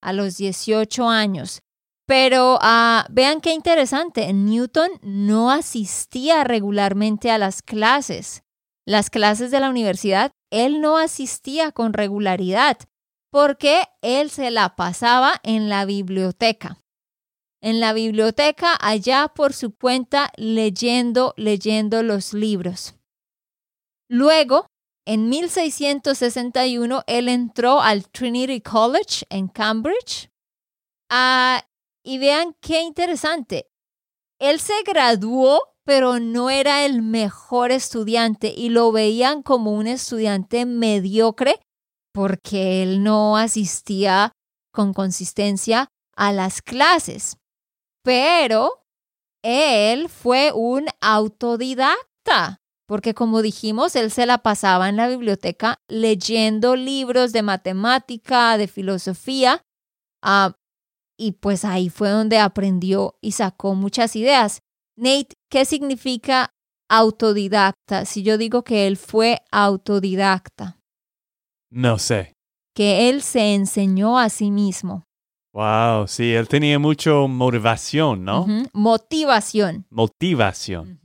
a 0.00 0.12
los 0.12 0.36
18 0.36 1.08
años. 1.08 1.62
Pero 2.06 2.58
ah, 2.60 3.06
vean 3.10 3.40
qué 3.40 3.52
interesante, 3.52 4.32
Newton 4.32 4.90
no 5.02 5.50
asistía 5.50 6.42
regularmente 6.42 7.30
a 7.30 7.38
las 7.38 7.62
clases. 7.62 8.42
Las 8.90 9.08
clases 9.08 9.52
de 9.52 9.60
la 9.60 9.70
universidad, 9.70 10.32
él 10.50 10.80
no 10.80 10.98
asistía 10.98 11.70
con 11.70 11.92
regularidad 11.92 12.76
porque 13.30 13.84
él 14.02 14.30
se 14.30 14.50
la 14.50 14.74
pasaba 14.74 15.34
en 15.44 15.68
la 15.68 15.84
biblioteca. 15.84 16.76
En 17.62 17.78
la 17.78 17.92
biblioteca, 17.92 18.76
allá 18.80 19.28
por 19.32 19.52
su 19.52 19.76
cuenta, 19.76 20.32
leyendo, 20.36 21.34
leyendo 21.36 22.02
los 22.02 22.32
libros. 22.34 22.96
Luego, 24.08 24.66
en 25.06 25.28
1661, 25.28 27.04
él 27.06 27.28
entró 27.28 27.80
al 27.80 28.08
Trinity 28.08 28.60
College 28.60 29.24
en 29.28 29.46
Cambridge. 29.46 30.32
Ah, 31.08 31.64
y 32.04 32.18
vean 32.18 32.56
qué 32.60 32.80
interesante. 32.80 33.70
Él 34.40 34.58
se 34.58 34.82
graduó, 34.82 35.69
pero 35.90 36.20
no 36.20 36.50
era 36.50 36.84
el 36.84 37.02
mejor 37.02 37.72
estudiante 37.72 38.54
y 38.56 38.68
lo 38.68 38.92
veían 38.92 39.42
como 39.42 39.72
un 39.72 39.88
estudiante 39.88 40.64
mediocre 40.64 41.58
porque 42.14 42.84
él 42.84 43.02
no 43.02 43.36
asistía 43.36 44.30
con 44.72 44.94
consistencia 44.94 45.88
a 46.14 46.32
las 46.32 46.62
clases. 46.62 47.38
Pero 48.04 48.84
él 49.42 50.08
fue 50.08 50.52
un 50.54 50.86
autodidacta, 51.00 52.60
porque 52.86 53.12
como 53.12 53.42
dijimos, 53.42 53.96
él 53.96 54.12
se 54.12 54.26
la 54.26 54.38
pasaba 54.38 54.88
en 54.88 54.96
la 54.96 55.08
biblioteca 55.08 55.80
leyendo 55.88 56.76
libros 56.76 57.32
de 57.32 57.42
matemática, 57.42 58.56
de 58.58 58.68
filosofía, 58.68 59.64
ah, 60.22 60.54
y 61.18 61.32
pues 61.32 61.64
ahí 61.64 61.88
fue 61.88 62.10
donde 62.10 62.38
aprendió 62.38 63.18
y 63.20 63.32
sacó 63.32 63.74
muchas 63.74 64.14
ideas. 64.14 64.62
Nate, 65.00 65.34
¿qué 65.50 65.64
significa 65.64 66.50
autodidacta? 66.90 68.04
Si 68.04 68.22
yo 68.22 68.36
digo 68.36 68.62
que 68.64 68.86
él 68.86 68.98
fue 68.98 69.40
autodidacta, 69.50 70.76
no 71.70 71.98
sé. 71.98 72.34
que 72.74 73.08
él 73.08 73.22
se 73.22 73.54
enseñó 73.54 74.18
a 74.18 74.28
sí 74.28 74.50
mismo. 74.50 75.04
Wow, 75.54 76.06
sí, 76.06 76.34
él 76.34 76.48
tenía 76.48 76.78
mucha 76.78 77.12
motivación, 77.12 78.24
¿no? 78.24 78.46
Motivación. 78.74 79.86
Motivación. 79.88 81.00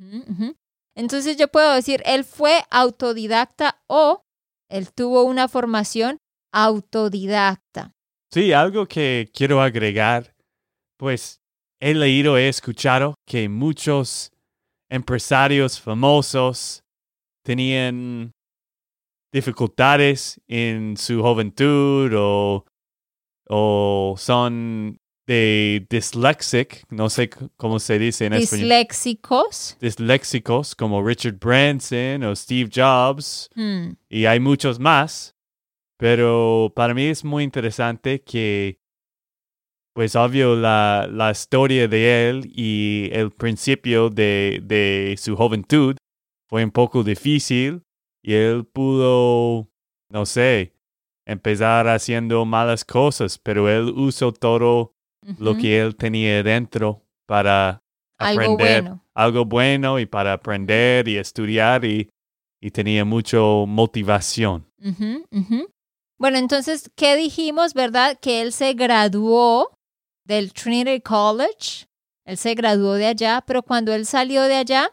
Entonces 0.93 1.38
yo 1.38 1.47
puedo 1.47 1.73
decir, 1.73 2.03
él 2.05 2.25
fue 2.25 2.63
autodidacta 2.69 3.81
o 3.88 4.23
él 4.69 4.91
tuvo 4.93 5.23
una 5.23 5.47
formación 5.47 6.17
autodidacta. 6.53 7.93
Sí, 8.31 8.51
algo 8.51 8.88
que 8.88 9.29
quiero 9.34 9.62
agregar, 9.62 10.36
pues 10.97 11.39
he 11.86 11.93
leído, 11.93 12.36
he 12.36 12.50
escuchado 12.50 13.13
que 13.28 13.48
muchos 13.48 14.32
empresarios 14.89 15.80
famosos 15.80 16.82
tenían 17.43 18.32
dificultades 19.32 20.41
en 20.48 20.98
su 20.98 21.21
juventud 21.21 22.12
o, 22.17 22.65
o 23.48 24.15
son 24.17 24.98
de 25.28 25.86
dyslexic, 25.88 26.86
no 26.89 27.08
sé 27.08 27.30
cómo 27.56 27.78
se 27.78 28.00
dice 28.00 28.26
en 28.26 28.34
español, 28.34 28.63
Disléxicos. 28.63 29.78
disléxicos 29.80 30.76
como 30.76 31.06
Richard 31.06 31.38
Branson 31.38 32.24
o 32.24 32.36
Steve 32.36 32.67
Jobs. 32.74 33.48
Hmm, 33.54 33.91
y 34.10 34.26
hay 34.26 34.39
muchos 34.39 34.80
más, 34.80 35.36
pero 35.98 36.74
para 36.76 36.95
mí 36.95 37.06
es 37.06 37.24
muy 37.24 37.43
interesante 37.43 38.24
que, 38.24 38.80
pues 39.95 40.13
obvio, 40.17 40.58
la, 40.58 41.08
la 41.10 41.31
historia 41.31 41.88
de 41.88 42.29
él 42.29 42.51
y 42.53 43.10
el 43.13 43.31
principio 43.31 44.10
de, 44.10 44.60
de 44.62 45.15
su 45.17 45.38
juventud 45.38 45.95
fue 46.49 46.65
un 46.65 46.71
poco 46.71 47.01
difícil 47.01 47.81
y 48.21 48.34
él 48.34 48.65
pudo, 48.65 49.69
no 50.10 50.25
sé, 50.25 50.73
empezar 51.25 51.88
haciendo 51.88 52.43
malas 52.43 52.84
cosas, 52.84 53.39
pero 53.39 53.69
él 53.69 53.93
usó 53.95 54.34
todo 54.34 54.93
lo 55.39 55.58
que 55.58 55.79
él 55.79 55.95
tenía 55.95 56.43
dentro 56.43 57.01
para 57.25 57.81
Algo 58.19 58.41
aprender 58.41 58.81
bueno. 58.84 59.03
algo 59.15 59.45
bueno 59.45 59.97
y 59.99 60.05
para 60.05 60.34
aprender 60.34 61.08
y 61.08 61.17
estudiar 61.17 61.86
y, 61.86 62.10
y 62.62 62.69
tenía 62.71 63.05
mucha 63.05 63.38
motivación. 63.38 64.67
Bueno, 66.17 66.38
entonces, 66.38 66.91
¿qué 66.95 67.15
dijimos, 67.15 67.73
verdad? 67.73 68.19
Que 68.21 68.41
él 68.41 68.51
se 68.51 68.73
graduó 68.73 69.75
del 70.26 70.54
Trinity 70.54 71.02
College. 71.02 71.88
Él 72.26 72.38
se 72.38 72.56
graduó 72.56 72.94
de 72.94 73.08
allá, 73.08 73.44
pero 73.46 73.64
cuando 73.64 73.94
él 73.94 74.06
salió 74.06 74.44
de 74.44 74.56
allá, 74.56 74.92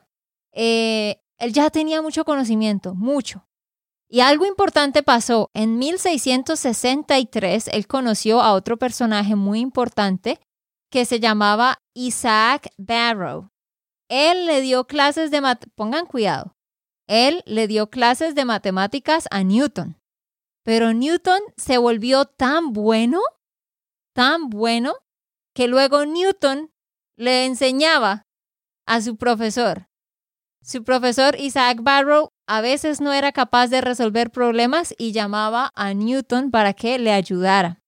eh, 0.52 1.20
él 1.38 1.52
ya 1.52 1.70
tenía 1.70 2.02
mucho 2.02 2.24
conocimiento, 2.24 2.94
mucho. 2.94 3.46
Y 4.08 4.20
algo 4.20 4.44
importante 4.44 5.02
pasó. 5.02 5.50
En 5.54 5.78
1663, 5.78 7.68
él 7.68 7.86
conoció 7.86 8.42
a 8.42 8.52
otro 8.52 8.76
personaje 8.76 9.34
muy 9.34 9.60
importante 9.60 10.38
que 10.90 11.06
se 11.06 11.18
llamaba 11.18 11.78
Isaac 11.94 12.68
Barrow. 12.76 13.48
Él 14.10 14.44
le 14.44 14.60
dio 14.60 14.86
clases 14.86 15.30
de 15.30 15.40
mat 15.40 15.64
pongan 15.74 16.04
cuidado. 16.04 16.54
él 17.08 17.42
le 17.46 17.66
dio 17.66 17.88
clases 17.88 18.34
de 18.34 18.44
matemáticas 18.44 19.26
a 19.30 19.42
Newton. 19.42 19.96
Pero 20.62 20.92
Newton 20.92 21.40
se 21.56 21.78
volvió 21.78 22.26
tan 22.26 22.72
bueno, 22.72 23.20
tan 24.14 24.50
bueno, 24.50 24.94
que 25.54 25.68
luego 25.68 26.04
Newton 26.06 26.70
le 27.16 27.46
enseñaba 27.46 28.26
a 28.86 29.00
su 29.00 29.16
profesor. 29.16 29.88
Su 30.62 30.84
profesor 30.84 31.38
Isaac 31.38 31.78
Barrow 31.82 32.28
a 32.46 32.60
veces 32.60 33.00
no 33.00 33.12
era 33.12 33.32
capaz 33.32 33.68
de 33.68 33.80
resolver 33.80 34.30
problemas 34.30 34.94
y 34.96 35.12
llamaba 35.12 35.72
a 35.74 35.92
Newton 35.94 36.50
para 36.50 36.72
que 36.72 36.98
le 36.98 37.12
ayudara. 37.12 37.82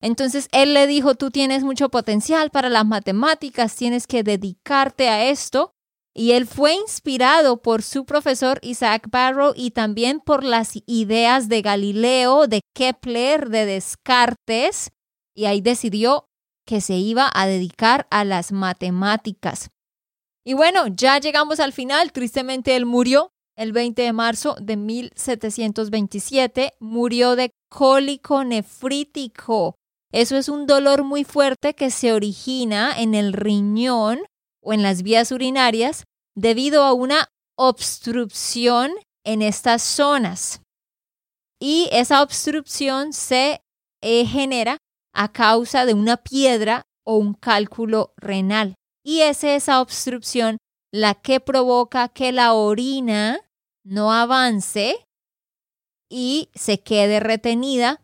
Entonces 0.00 0.48
él 0.52 0.74
le 0.74 0.86
dijo, 0.86 1.14
tú 1.14 1.30
tienes 1.30 1.64
mucho 1.64 1.88
potencial 1.88 2.50
para 2.50 2.68
las 2.68 2.84
matemáticas, 2.84 3.74
tienes 3.74 4.06
que 4.06 4.22
dedicarte 4.22 5.08
a 5.08 5.30
esto. 5.30 5.72
Y 6.16 6.32
él 6.32 6.46
fue 6.46 6.74
inspirado 6.74 7.60
por 7.62 7.82
su 7.82 8.04
profesor 8.04 8.60
Isaac 8.62 9.08
Barrow 9.10 9.52
y 9.56 9.72
también 9.72 10.20
por 10.20 10.44
las 10.44 10.74
ideas 10.86 11.48
de 11.48 11.62
Galileo, 11.62 12.46
de 12.46 12.60
Kepler, 12.74 13.48
de 13.48 13.66
Descartes. 13.66 14.90
Y 15.34 15.46
ahí 15.46 15.60
decidió 15.60 16.28
que 16.66 16.80
se 16.80 16.94
iba 16.94 17.30
a 17.32 17.46
dedicar 17.46 18.06
a 18.10 18.24
las 18.24 18.52
matemáticas. 18.52 19.70
Y 20.44 20.54
bueno, 20.54 20.86
ya 20.88 21.18
llegamos 21.18 21.60
al 21.60 21.72
final. 21.72 22.12
Tristemente 22.12 22.76
él 22.76 22.86
murió 22.86 23.30
el 23.56 23.72
20 23.72 24.02
de 24.02 24.12
marzo 24.12 24.56
de 24.60 24.76
1727. 24.76 26.74
Murió 26.80 27.36
de 27.36 27.50
cólico 27.70 28.44
nefrítico. 28.44 29.74
Eso 30.12 30.36
es 30.36 30.48
un 30.48 30.66
dolor 30.66 31.02
muy 31.02 31.24
fuerte 31.24 31.74
que 31.74 31.90
se 31.90 32.12
origina 32.12 32.94
en 32.96 33.14
el 33.14 33.32
riñón 33.32 34.20
o 34.62 34.72
en 34.72 34.82
las 34.82 35.02
vías 35.02 35.32
urinarias 35.32 36.04
debido 36.36 36.84
a 36.84 36.92
una 36.92 37.28
obstrucción 37.56 38.92
en 39.24 39.42
estas 39.42 39.82
zonas. 39.82 40.60
Y 41.60 41.88
esa 41.92 42.22
obstrucción 42.22 43.12
se 43.12 43.60
eh, 44.02 44.26
genera 44.26 44.78
a 45.14 45.32
causa 45.32 45.86
de 45.86 45.94
una 45.94 46.18
piedra 46.18 46.82
o 47.04 47.16
un 47.16 47.34
cálculo 47.34 48.12
renal. 48.16 48.74
Y 49.04 49.20
es 49.20 49.44
esa 49.44 49.80
obstrucción 49.80 50.58
la 50.92 51.14
que 51.14 51.40
provoca 51.40 52.08
que 52.08 52.32
la 52.32 52.54
orina 52.54 53.40
no 53.84 54.12
avance 54.12 55.06
y 56.08 56.50
se 56.54 56.80
quede 56.80 57.20
retenida 57.20 58.00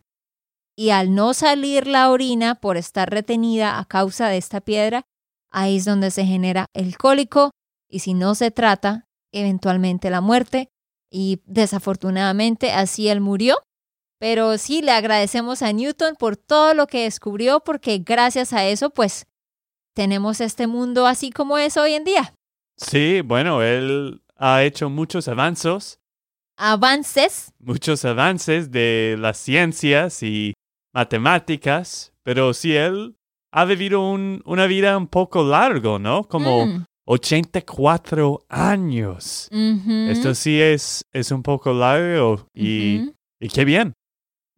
y 0.75 0.89
al 0.89 1.13
no 1.13 1.33
salir 1.33 1.87
la 1.87 2.09
orina 2.09 2.55
por 2.55 2.77
estar 2.77 3.09
retenida 3.09 3.77
a 3.77 3.85
causa 3.85 4.27
de 4.29 4.37
esta 4.37 4.61
piedra, 4.61 5.03
ahí 5.51 5.77
es 5.77 5.85
donde 5.85 6.11
se 6.11 6.25
genera 6.25 6.65
el 6.73 6.97
cólico 6.97 7.51
y 7.89 7.99
si 7.99 8.13
no 8.13 8.35
se 8.35 8.51
trata, 8.51 9.07
eventualmente 9.31 10.09
la 10.09 10.21
muerte. 10.21 10.69
Y 11.13 11.41
desafortunadamente 11.45 12.71
así 12.71 13.09
él 13.09 13.19
murió. 13.19 13.57
Pero 14.21 14.59
sí 14.59 14.83
le 14.83 14.91
agradecemos 14.91 15.63
a 15.63 15.73
Newton 15.73 16.13
por 16.15 16.37
todo 16.37 16.75
lo 16.75 16.85
que 16.85 17.05
descubrió 17.05 17.61
porque 17.61 17.97
gracias 17.97 18.53
a 18.53 18.67
eso 18.67 18.91
pues 18.91 19.25
tenemos 19.95 20.41
este 20.41 20.67
mundo 20.67 21.07
así 21.07 21.31
como 21.31 21.57
es 21.57 21.75
hoy 21.75 21.93
en 21.93 22.03
día. 22.03 22.35
Sí, 22.77 23.21
bueno, 23.21 23.63
él 23.63 24.21
ha 24.37 24.61
hecho 24.61 24.91
muchos 24.91 25.27
avances. 25.27 25.99
Avances. 26.55 27.51
Muchos 27.57 28.05
avances 28.05 28.69
de 28.69 29.15
las 29.17 29.37
ciencias 29.37 30.21
y 30.21 30.53
matemáticas, 30.93 32.13
pero 32.21 32.53
si 32.53 32.75
él 32.75 33.17
ha 33.51 33.65
vivido 33.65 34.01
una 34.01 34.67
vida 34.67 34.99
un 34.99 35.07
poco 35.07 35.43
largo, 35.43 35.97
¿no? 35.97 36.25
Como 36.25 36.85
84 37.05 38.33
mm. 38.33 38.53
años. 38.53 39.49
Esto 39.51 40.35
sí 40.35 40.61
es, 40.61 41.07
es 41.11 41.31
un 41.31 41.41
poco 41.41 41.73
largo 41.73 42.45
y, 42.53 43.13
y 43.39 43.49
qué 43.49 43.65
bien. 43.65 43.95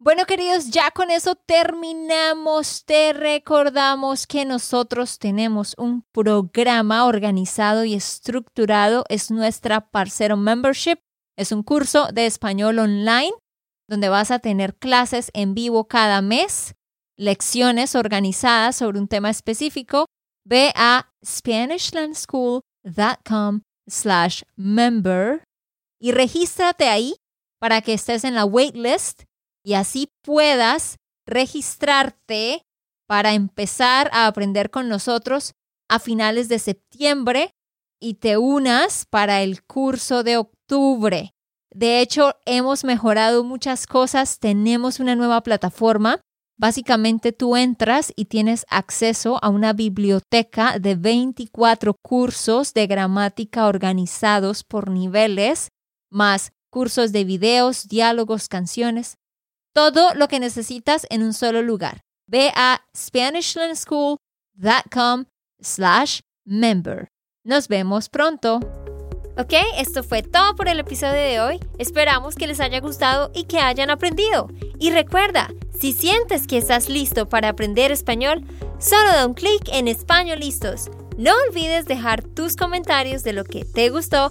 Bueno, 0.04 0.26
queridos, 0.26 0.68
ya 0.68 0.90
con 0.90 1.10
eso 1.10 1.34
terminamos. 1.34 2.84
Te 2.84 3.14
recordamos 3.14 4.26
que 4.26 4.44
nosotros 4.44 5.18
tenemos 5.18 5.74
un 5.78 6.02
programa 6.12 7.06
organizado 7.06 7.86
y 7.86 7.94
estructurado. 7.94 9.06
Es 9.08 9.30
nuestra 9.30 9.90
Parcero 9.90 10.36
Membership. 10.36 10.98
Es 11.38 11.52
un 11.52 11.62
curso 11.62 12.08
de 12.12 12.26
español 12.26 12.80
online 12.80 13.32
donde 13.88 14.10
vas 14.10 14.30
a 14.30 14.40
tener 14.40 14.76
clases 14.76 15.30
en 15.32 15.54
vivo 15.54 15.88
cada 15.88 16.20
mes, 16.20 16.74
lecciones 17.16 17.94
organizadas 17.94 18.76
sobre 18.76 18.98
un 18.98 19.08
tema 19.08 19.30
específico, 19.30 20.04
ve 20.46 20.70
a 20.76 21.10
SpanishLandSchool.com 21.24 23.62
slash 23.88 24.42
member 24.54 25.44
y 25.98 26.12
regístrate 26.12 26.90
ahí 26.90 27.16
para 27.58 27.80
que 27.80 27.94
estés 27.94 28.24
en 28.24 28.34
la 28.34 28.44
waitlist 28.44 29.22
y 29.64 29.74
así 29.74 30.12
puedas 30.22 30.96
registrarte 31.26 32.62
para 33.08 33.32
empezar 33.32 34.10
a 34.12 34.26
aprender 34.26 34.70
con 34.70 34.88
nosotros 34.88 35.54
a 35.88 35.98
finales 35.98 36.48
de 36.48 36.58
septiembre 36.58 37.50
y 38.00 38.14
te 38.14 38.36
unas 38.36 39.06
para 39.06 39.42
el 39.42 39.64
curso 39.64 40.22
de 40.22 40.36
octubre. 40.36 41.32
De 41.74 42.00
hecho, 42.00 42.34
hemos 42.44 42.84
mejorado 42.84 43.42
muchas 43.42 43.86
cosas, 43.86 44.38
tenemos 44.38 45.00
una 45.00 45.16
nueva 45.16 45.42
plataforma. 45.42 46.20
Básicamente 46.56 47.32
tú 47.32 47.56
entras 47.56 48.12
y 48.14 48.26
tienes 48.26 48.64
acceso 48.68 49.42
a 49.42 49.48
una 49.48 49.72
biblioteca 49.72 50.78
de 50.78 50.94
24 50.94 51.96
cursos 52.00 52.74
de 52.74 52.86
gramática 52.86 53.66
organizados 53.66 54.62
por 54.62 54.88
niveles, 54.88 55.68
más 56.10 56.52
cursos 56.70 57.10
de 57.10 57.24
videos, 57.24 57.88
diálogos, 57.88 58.48
canciones. 58.48 59.16
Todo 59.74 60.14
lo 60.14 60.28
que 60.28 60.38
necesitas 60.38 61.04
en 61.10 61.24
un 61.24 61.32
solo 61.32 61.60
lugar. 61.60 62.02
Ve 62.28 62.52
a 62.54 62.82
SpanishLandSchool.com 62.96 65.24
slash 65.60 66.20
member. 66.46 67.08
Nos 67.44 67.66
vemos 67.66 68.08
pronto. 68.08 68.60
Ok, 69.36 69.54
esto 69.76 70.04
fue 70.04 70.22
todo 70.22 70.54
por 70.54 70.68
el 70.68 70.78
episodio 70.78 71.20
de 71.20 71.40
hoy. 71.40 71.58
Esperamos 71.78 72.36
que 72.36 72.46
les 72.46 72.60
haya 72.60 72.78
gustado 72.78 73.32
y 73.34 73.46
que 73.46 73.58
hayan 73.58 73.90
aprendido. 73.90 74.46
Y 74.78 74.92
recuerda, 74.92 75.50
si 75.76 75.92
sientes 75.92 76.46
que 76.46 76.58
estás 76.58 76.88
listo 76.88 77.28
para 77.28 77.48
aprender 77.48 77.90
español, 77.90 78.44
solo 78.78 79.08
da 79.08 79.26
un 79.26 79.34
clic 79.34 79.68
en 79.72 79.88
Español 79.88 80.38
Listos. 80.38 80.88
No 81.18 81.32
olvides 81.48 81.86
dejar 81.86 82.22
tus 82.22 82.54
comentarios 82.54 83.24
de 83.24 83.32
lo 83.32 83.42
que 83.42 83.64
te 83.64 83.90
gustó 83.90 84.30